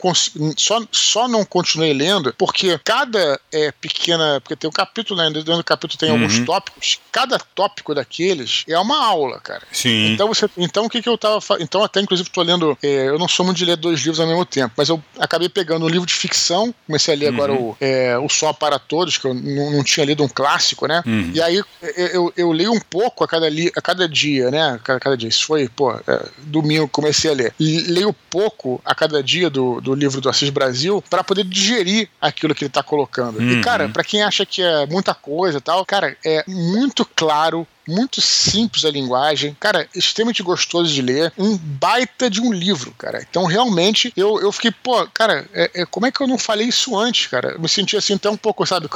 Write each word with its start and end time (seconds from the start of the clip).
só, 0.56 0.82
só 0.90 1.28
não 1.28 1.44
continuei 1.44 1.92
lendo 1.92 2.34
porque 2.36 2.78
cada 2.84 3.40
é, 3.52 3.70
pequena. 3.72 4.40
Porque 4.40 4.56
tem 4.56 4.68
um 4.68 4.72
capítulo, 4.72 5.20
né? 5.20 5.30
Dentro 5.30 5.56
do 5.56 5.64
capítulo 5.64 5.98
tem 5.98 6.11
uhum. 6.11 6.16
alguns 6.16 6.44
tópicos, 6.44 6.98
cada 7.12 7.38
tópico 7.38 7.94
daqueles 7.94 8.64
é 8.68 8.78
uma 8.78 9.04
aula, 9.04 9.38
cara. 9.40 9.62
Sim. 9.70 10.12
Então, 10.12 10.28
você, 10.28 10.48
então 10.56 10.86
o 10.86 10.90
que, 10.90 11.00
que 11.00 11.09
eu 11.09 11.16
tava. 11.16 11.38
Então, 11.61 11.82
até 11.84 12.00
inclusive, 12.00 12.28
estou 12.28 12.42
lendo. 12.42 12.76
É, 12.82 13.09
eu 13.09 13.18
não 13.18 13.28
sou 13.28 13.44
muito 13.46 13.59
de 13.59 13.64
ler 13.64 13.76
dois 13.76 14.00
livros 14.00 14.18
ao 14.18 14.26
mesmo 14.26 14.44
tempo, 14.44 14.74
mas 14.76 14.88
eu 14.88 15.02
acabei 15.18 15.48
pegando 15.48 15.86
um 15.86 15.88
livro 15.88 16.06
de 16.06 16.14
ficção, 16.14 16.74
comecei 16.86 17.14
a 17.14 17.16
ler 17.16 17.28
uhum. 17.28 17.34
agora 17.34 17.52
o, 17.52 17.76
é, 17.80 18.18
o 18.18 18.28
Sol 18.28 18.52
para 18.52 18.78
Todos, 18.78 19.18
que 19.18 19.26
eu 19.26 19.34
não, 19.34 19.72
não 19.72 19.84
tinha 19.84 20.04
lido 20.04 20.24
um 20.24 20.28
clássico, 20.28 20.86
né? 20.86 21.02
Uhum. 21.06 21.30
E 21.34 21.40
aí 21.40 21.56
eu, 21.56 21.64
eu, 21.96 22.32
eu 22.36 22.52
leio 22.52 22.72
um 22.72 22.80
pouco 22.80 23.22
a 23.22 23.28
cada, 23.28 23.48
li, 23.48 23.70
a 23.76 23.80
cada 23.80 24.09
dia 24.09 24.47
né? 24.51 24.78
Cada, 24.82 25.16
dia. 25.16 25.28
Isso 25.28 25.46
foi, 25.46 25.68
pô, 25.68 25.92
é, 25.92 26.28
domingo 26.38 26.88
comecei 26.88 27.30
a 27.30 27.34
ler. 27.34 27.55
Leio 27.59 28.14
pouco 28.30 28.80
a 28.84 28.94
cada 28.94 29.22
dia 29.22 29.49
do, 29.51 29.80
do 29.80 29.94
livro 29.94 30.20
do 30.20 30.28
Assis 30.28 30.51
Brasil 30.51 31.03
para 31.09 31.24
poder 31.24 31.44
digerir 31.44 32.09
aquilo 32.20 32.55
que 32.55 32.64
ele 32.64 32.70
tá 32.70 32.82
colocando. 32.82 33.38
Uhum. 33.38 33.53
E, 33.53 33.61
cara, 33.61 33.88
para 33.88 34.05
quem 34.05 34.22
acha 34.22 34.44
que 34.44 34.62
é 34.62 34.86
muita 34.86 35.14
coisa 35.14 35.59
e 35.59 35.61
tal, 35.61 35.84
cara, 35.84 36.16
é 36.24 36.44
muito 36.46 37.05
claro 37.16 37.66
muito 37.89 38.20
simples 38.20 38.84
a 38.84 38.91
linguagem, 38.91 39.57
cara, 39.59 39.89
extremamente 39.95 40.43
gostoso 40.43 40.93
de 40.93 41.01
ler, 41.01 41.32
um 41.39 41.57
baita 41.57 42.28
de 42.28 42.41
um 42.41 42.53
livro, 42.53 42.93
cara. 42.99 43.26
Então, 43.28 43.47
realmente, 43.47 44.12
eu, 44.14 44.41
eu 44.41 44.53
fiquei, 44.53 44.70
pô, 44.70 45.07
cara, 45.09 45.49
é, 45.55 45.82
é, 45.82 45.86
como 45.86 46.07
é 46.07 46.12
que 46.12 46.20
eu 46.20 46.26
não 46.26 46.36
falei 46.36 46.68
isso 46.68 46.97
antes, 46.97 47.26
cara? 47.26 47.53
Eu 47.53 47.61
me 47.61 47.68
senti 47.68 47.97
assim 47.97 48.14
até 48.14 48.28
um 48.28 48.36
pouco, 48.36 48.66
sabe? 48.66 48.89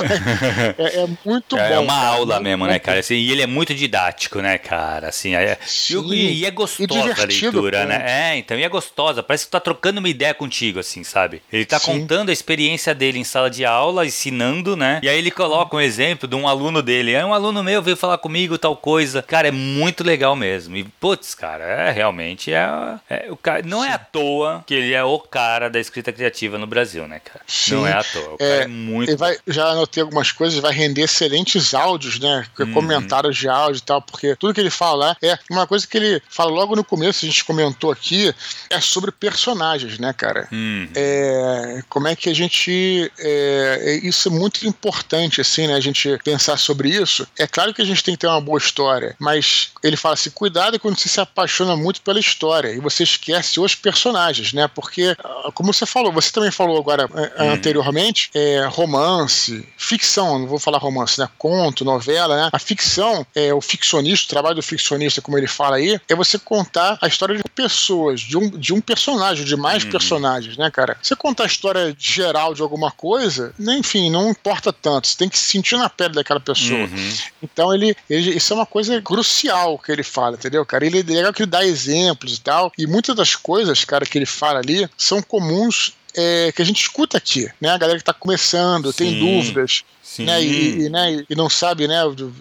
É, 0.78 0.82
é, 1.00 1.04
é 1.04 1.08
muito 1.24 1.56
é, 1.56 1.68
bom. 1.68 1.74
É 1.74 1.78
uma 1.78 1.94
cara, 1.94 2.06
aula 2.08 2.40
mesmo, 2.40 2.66
né, 2.66 2.78
cara? 2.78 3.00
Assim, 3.00 3.14
e 3.14 3.32
ele 3.32 3.40
é 3.40 3.46
muito 3.46 3.74
didático, 3.74 4.40
né, 4.40 4.58
cara? 4.58 5.08
Assim, 5.08 5.34
é, 5.34 5.58
Sim, 5.64 6.04
e, 6.12 6.40
e, 6.40 6.46
é 6.46 6.50
gostosa 6.50 7.14
a 7.22 7.24
leitura, 7.24 7.82
pô. 7.82 7.88
né? 7.88 8.04
É, 8.06 8.36
então, 8.36 8.58
e 8.58 8.62
é 8.62 8.68
gostosa. 8.68 9.22
Parece 9.22 9.44
que 9.44 9.50
tu 9.50 9.52
tá 9.52 9.60
trocando 9.60 10.00
uma 10.00 10.08
ideia 10.08 10.34
contigo, 10.34 10.78
assim, 10.78 11.02
sabe? 11.02 11.42
Ele 11.50 11.64
tá 11.64 11.78
Sim. 11.78 12.00
contando 12.00 12.28
a 12.28 12.32
experiência 12.32 12.94
dele 12.94 13.18
em 13.18 13.24
sala 13.24 13.48
de 13.48 13.64
aula, 13.64 14.04
ensinando, 14.04 14.76
né? 14.76 15.00
E 15.02 15.08
aí 15.08 15.16
ele 15.16 15.30
coloca 15.30 15.76
um 15.76 15.80
exemplo 15.80 16.28
de 16.28 16.36
um 16.36 16.46
aluno 16.46 16.82
dele. 16.82 17.12
É 17.12 17.24
um 17.24 17.32
aluno 17.32 17.62
meu, 17.62 17.80
veio 17.80 17.96
falar 17.96 18.18
comigo, 18.18 18.58
tal 18.58 18.76
coisa. 18.82 19.22
Cara, 19.22 19.48
é 19.48 19.52
muito 19.52 20.02
legal 20.02 20.34
mesmo. 20.34 20.76
E, 20.76 20.82
putz, 20.84 21.34
cara, 21.34 21.64
é 21.64 21.90
realmente 21.92 22.52
é, 22.52 22.66
é 23.08 23.28
o 23.30 23.36
cara, 23.36 23.62
não 23.64 23.82
é 23.82 23.92
à 23.92 23.98
toa 23.98 24.64
que 24.66 24.74
ele 24.74 24.92
é 24.92 25.04
o 25.04 25.18
cara 25.20 25.70
da 25.70 25.78
escrita 25.78 26.12
criativa 26.12 26.58
no 26.58 26.66
Brasil, 26.66 27.06
né, 27.06 27.20
cara? 27.20 27.40
Sim. 27.46 27.76
Não 27.76 27.86
é 27.86 27.92
à 27.92 28.02
toa. 28.02 28.32
O 28.32 28.34
é, 28.34 28.36
cara 28.38 28.64
é 28.64 28.66
muito. 28.66 29.16
Vai, 29.16 29.38
já 29.46 29.68
anotei 29.68 30.02
algumas 30.02 30.32
coisas, 30.32 30.58
vai 30.58 30.72
render 30.72 31.02
excelentes 31.02 31.72
áudios, 31.72 32.18
né? 32.18 32.44
Uhum. 32.58 32.72
Comentários 32.72 33.36
de 33.36 33.48
áudio 33.48 33.78
e 33.78 33.82
tal, 33.82 34.02
porque 34.02 34.34
tudo 34.34 34.52
que 34.52 34.60
ele 34.60 34.70
fala 34.70 35.06
lá 35.06 35.16
é 35.22 35.38
uma 35.48 35.66
coisa 35.66 35.86
que 35.86 35.96
ele 35.96 36.20
fala 36.28 36.50
logo 36.50 36.74
no 36.74 36.82
começo, 36.82 37.24
a 37.24 37.28
gente 37.28 37.44
comentou 37.44 37.92
aqui, 37.92 38.34
é 38.68 38.80
sobre 38.80 39.12
personagens, 39.12 39.98
né, 39.98 40.12
cara? 40.12 40.48
Uhum. 40.50 40.88
É, 40.96 41.82
como 41.88 42.08
é 42.08 42.16
que 42.16 42.28
a 42.28 42.34
gente. 42.34 43.12
É, 43.18 43.78
é 43.80 43.94
isso 44.06 44.28
é 44.28 44.32
muito 44.32 44.66
importante, 44.66 45.40
assim, 45.40 45.68
né? 45.68 45.74
A 45.74 45.80
gente 45.80 46.18
pensar 46.24 46.56
sobre 46.56 46.88
isso. 46.88 47.26
É 47.38 47.46
claro 47.46 47.72
que 47.72 47.80
a 47.80 47.84
gente 47.84 48.02
tem 48.02 48.14
que 48.14 48.20
ter 48.20 48.26
uma 48.26 48.40
boa 48.40 48.58
história. 48.72 49.14
Mas 49.18 49.70
ele 49.82 49.96
fala 49.96 50.14
assim: 50.14 50.30
cuidado 50.30 50.80
quando 50.80 50.98
você 50.98 51.08
se 51.08 51.20
apaixona 51.20 51.76
muito 51.76 52.00
pela 52.00 52.18
história 52.18 52.70
e 52.70 52.80
você 52.80 53.02
esquece 53.02 53.60
os 53.60 53.74
personagens, 53.74 54.52
né? 54.52 54.66
Porque, 54.68 55.14
ah, 55.22 55.50
como 55.54 55.72
você 55.72 55.84
falou, 55.84 56.10
você 56.12 56.32
também 56.32 56.50
falou 56.50 56.78
agora 56.78 57.06
hum. 57.06 57.50
anteriormente, 57.52 58.30
é, 58.34 58.66
romance, 58.66 59.66
ficção, 59.76 60.38
não 60.38 60.46
vou 60.46 60.58
falar 60.58 60.78
romance, 60.78 61.20
né? 61.20 61.28
Conto, 61.36 61.84
novela, 61.84 62.36
né? 62.36 62.50
A 62.52 62.58
ficção, 62.58 63.26
é, 63.34 63.52
o 63.52 63.60
ficcionista, 63.60 64.26
o 64.26 64.30
trabalho 64.30 64.56
do 64.56 64.62
ficcionista, 64.62 65.20
como 65.20 65.36
ele 65.36 65.46
fala 65.46 65.76
aí, 65.76 66.00
é 66.08 66.14
você 66.14 66.38
contar 66.38 66.98
a 67.00 67.06
história 67.06 67.36
de 67.36 67.42
pessoas, 67.54 68.20
de 68.20 68.36
um, 68.36 68.48
de 68.48 68.72
um 68.72 68.80
personagem, 68.80 69.44
de 69.44 69.56
mais 69.56 69.84
hum. 69.84 69.90
personagens, 69.90 70.56
né, 70.56 70.70
cara? 70.70 70.96
Você 71.02 71.14
contar 71.14 71.44
a 71.44 71.46
história 71.46 71.94
geral 71.98 72.54
de 72.54 72.62
alguma 72.62 72.90
coisa, 72.90 73.54
enfim, 73.58 74.10
não 74.10 74.30
importa 74.30 74.72
tanto. 74.72 75.06
Você 75.06 75.18
tem 75.18 75.28
que 75.28 75.38
se 75.38 75.44
sentir 75.44 75.76
na 75.76 75.88
pele 75.88 76.14
daquela 76.14 76.40
pessoa. 76.40 76.80
Uhum. 76.80 77.12
Então 77.42 77.74
ele, 77.74 77.96
ele, 78.08 78.30
isso 78.30 78.51
é 78.52 78.56
uma 78.56 78.66
coisa 78.66 79.00
crucial 79.02 79.78
que 79.78 79.90
ele 79.90 80.02
fala, 80.02 80.36
entendeu, 80.36 80.64
cara? 80.64 80.86
Ele 80.86 81.00
é 81.00 81.02
legal 81.02 81.32
que 81.32 81.42
ele 81.42 81.50
dá 81.50 81.64
exemplos 81.64 82.36
e 82.36 82.40
tal. 82.40 82.72
E 82.78 82.86
muitas 82.86 83.16
das 83.16 83.34
coisas, 83.34 83.84
cara, 83.84 84.06
que 84.06 84.18
ele 84.18 84.26
fala 84.26 84.60
ali 84.60 84.88
são 84.96 85.22
comuns 85.22 85.94
é, 86.14 86.52
que 86.52 86.62
a 86.62 86.64
gente 86.64 86.80
escuta 86.80 87.16
aqui, 87.16 87.48
né? 87.60 87.70
A 87.70 87.78
galera 87.78 87.98
que 87.98 88.02
está 88.02 88.12
começando, 88.12 88.92
Sim. 88.92 88.98
tem 88.98 89.18
dúvidas. 89.18 89.84
Sim. 90.12 90.24
Né, 90.24 90.42
e, 90.42 90.82
e, 90.82 90.88
né, 90.90 91.24
e 91.30 91.34
não 91.34 91.48
sabe, 91.48 91.88
né? 91.88 91.96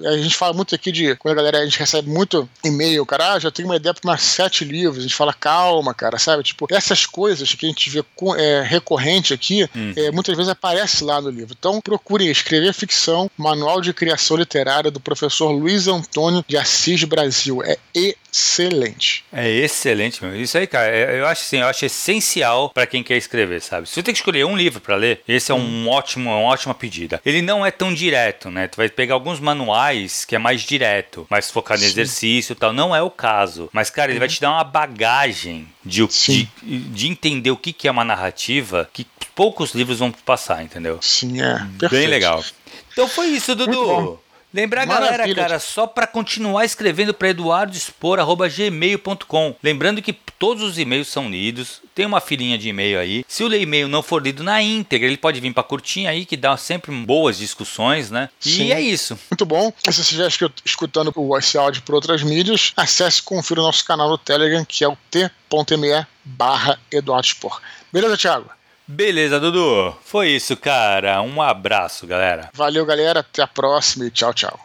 A 0.06 0.18
gente 0.18 0.36
fala 0.36 0.52
muito 0.52 0.76
aqui 0.76 0.92
de. 0.92 1.16
Quando 1.16 1.32
a 1.32 1.36
galera 1.38 1.60
a 1.60 1.64
gente 1.64 1.80
recebe 1.80 2.10
muito 2.10 2.50
e-mail, 2.66 3.06
cara, 3.06 3.34
ah, 3.34 3.40
já 3.40 3.50
tenho 3.50 3.70
uma 3.70 3.78
ideia 3.78 3.94
para 3.94 4.06
mais 4.06 4.24
sete 4.24 4.66
livros. 4.66 5.00
A 5.00 5.02
gente 5.04 5.16
fala, 5.16 5.34
calma, 5.34 5.94
cara, 5.94 6.20
sabe? 6.20 6.44
Tipo, 6.44 6.68
essas 6.70 7.06
coisas 7.06 7.54
que 7.54 7.66
a 7.66 7.70
gente 7.70 7.90
vê 7.90 8.04
é, 8.38 8.62
recorrente 8.62 9.34
aqui, 9.34 9.70
hum. 9.74 9.94
é, 9.96 10.12
muitas 10.12 10.36
vezes 10.36 10.52
aparece 10.52 11.04
lá 11.06 11.22
no 11.22 11.30
livro. 11.30 11.56
Então, 11.58 11.80
procure 11.80 12.30
escrever 12.30 12.74
ficção, 12.74 13.32
Manual 13.38 13.80
de 13.80 13.94
Criação 13.94 14.36
Literária 14.36 14.92
do 14.92 15.00
professor 15.00 15.52
Luiz 15.52 15.88
Antônio 15.88 16.44
de 16.46 16.58
Assis 16.58 17.06
Brasil. 17.06 17.64
É 17.64 17.78
excelente. 17.94 19.24
É 19.32 19.50
excelente, 19.50 20.22
meu. 20.24 20.36
Isso 20.36 20.58
aí, 20.58 20.68
cara, 20.68 20.90
é, 20.94 21.20
eu 21.22 21.26
acho 21.26 21.44
assim, 21.44 21.58
eu 21.60 21.68
acho 21.68 21.86
essencial 21.86 22.70
para 22.70 22.86
quem 22.86 23.02
quer 23.02 23.16
escrever, 23.16 23.61
sabe? 23.62 23.88
Se 23.88 23.96
você 23.96 24.04
tem 24.04 24.14
que 24.14 24.20
escolher 24.20 24.46
um 24.46 24.56
livro 24.56 24.82
para 24.82 24.96
ler, 24.96 25.22
esse 25.28 25.52
é 25.52 25.56
um 25.56 25.60
hum. 25.60 25.90
ótimo, 25.90 26.30
uma 26.30 26.40
ótima 26.40 26.74
pedida. 26.74 27.22
Ele 27.26 27.42
não 27.42 27.66
é 27.66 27.72
tão 27.72 27.94
direto, 27.94 28.50
né? 28.50 28.68
Tu 28.68 28.78
vai 28.78 28.90
pegar 28.90 29.14
alguns 29.14 29.40
manuais 29.40 30.26
que 30.26 30.36
é 30.36 30.40
mais 30.40 30.62
direto, 30.62 31.26
mais 31.30 31.50
focado 31.50 31.82
em 31.84 31.86
exercício 31.86 32.54
e 32.54 32.56
tal. 32.56 32.74
Não 32.74 32.96
é 32.96 33.02
o 33.02 33.10
caso. 33.10 33.70
Mas, 33.72 33.90
cara, 33.90 34.12
ele 34.12 34.20
vai 34.20 34.28
uhum. 34.28 34.34
te 34.34 34.42
dar 34.42 34.52
uma 34.52 34.64
bagagem 34.64 35.68
de, 35.86 36.06
de, 36.08 36.50
de, 36.64 37.08
entender 37.08 37.52
o 37.52 37.58
que, 37.58 37.74
que 37.74 37.88
é 37.88 37.92
uma 37.92 38.04
narrativa 38.04 38.90
que 38.92 39.06
poucos 39.36 39.74
livros 39.74 40.00
vão 40.00 40.12
passar, 40.12 40.64
entendeu? 40.64 41.00
Sim, 41.02 41.42
é. 41.42 41.56
Perfeito. 41.80 41.92
Bem 41.92 42.08
legal. 42.08 42.44
Então 42.92 43.08
foi 43.08 43.28
isso, 43.28 43.56
Dudu. 43.56 44.20
Lembrar, 44.54 44.86
Maravilha. 44.86 45.18
galera, 45.18 45.36
cara, 45.36 45.60
só 45.60 45.88
para 45.88 46.06
continuar 46.06 46.66
escrevendo 46.66 47.14
para 47.14 47.30
eduardoexpor.gmail.com. 47.30 49.56
Lembrando 49.64 50.02
que 50.02 50.12
todos 50.14 50.62
os 50.64 50.78
e-mails 50.78 51.08
são 51.08 51.30
lidos, 51.30 51.82
tem 51.96 52.06
uma 52.06 52.20
filinha 52.20 52.58
de 52.58 52.68
e-mail 52.70 53.00
aí. 53.00 53.24
Se 53.28 53.44
o 53.44 53.54
e-mail 53.54 53.88
não 53.88 54.02
for 54.04 54.22
lido 54.22 54.44
na 54.44 54.62
íntegra, 54.62 55.08
ele 55.08 55.18
pode 55.18 55.40
vir 55.40 55.54
para 55.54 55.64
curtinha 55.64 56.10
aí, 56.10 56.26
que 56.26 56.36
dá 56.36 56.58
sempre 56.58 56.92
boas 56.92 57.38
discussões, 57.38 58.12
né? 58.12 58.28
Sim. 58.40 58.66
E 58.66 58.74
é 58.74 58.82
isso. 58.82 59.18
Muito 59.30 59.46
bom. 59.46 59.72
Se 59.84 59.94
você 59.94 60.02
estiver 60.02 60.28
escutando 60.66 61.14
esse 61.38 61.58
áudio 61.58 61.82
por 61.84 61.96
outras 61.96 62.22
mídias, 62.24 62.74
acesse 62.76 63.20
e 63.20 63.24
confira 63.24 63.62
o 63.62 63.64
nosso 63.64 63.86
canal 63.86 64.10
no 64.10 64.18
Telegram, 64.18 64.66
que 64.66 64.84
é 64.84 64.88
o 64.88 64.98
t.me 65.10 66.06
barra 66.26 66.78
Beleza, 67.92 68.18
Thiago? 68.18 68.50
Beleza, 68.88 69.40
Dudu. 69.40 69.96
Foi 70.04 70.30
isso, 70.30 70.56
cara. 70.58 71.22
Um 71.22 71.42
abraço, 71.42 72.06
galera. 72.06 72.50
Valeu, 72.54 72.86
galera. 72.86 73.22
Até 73.22 73.42
a 73.42 73.48
próxima 73.48 74.06
e 74.06 74.12
tchau, 74.12 74.34
tchau. 74.34 74.60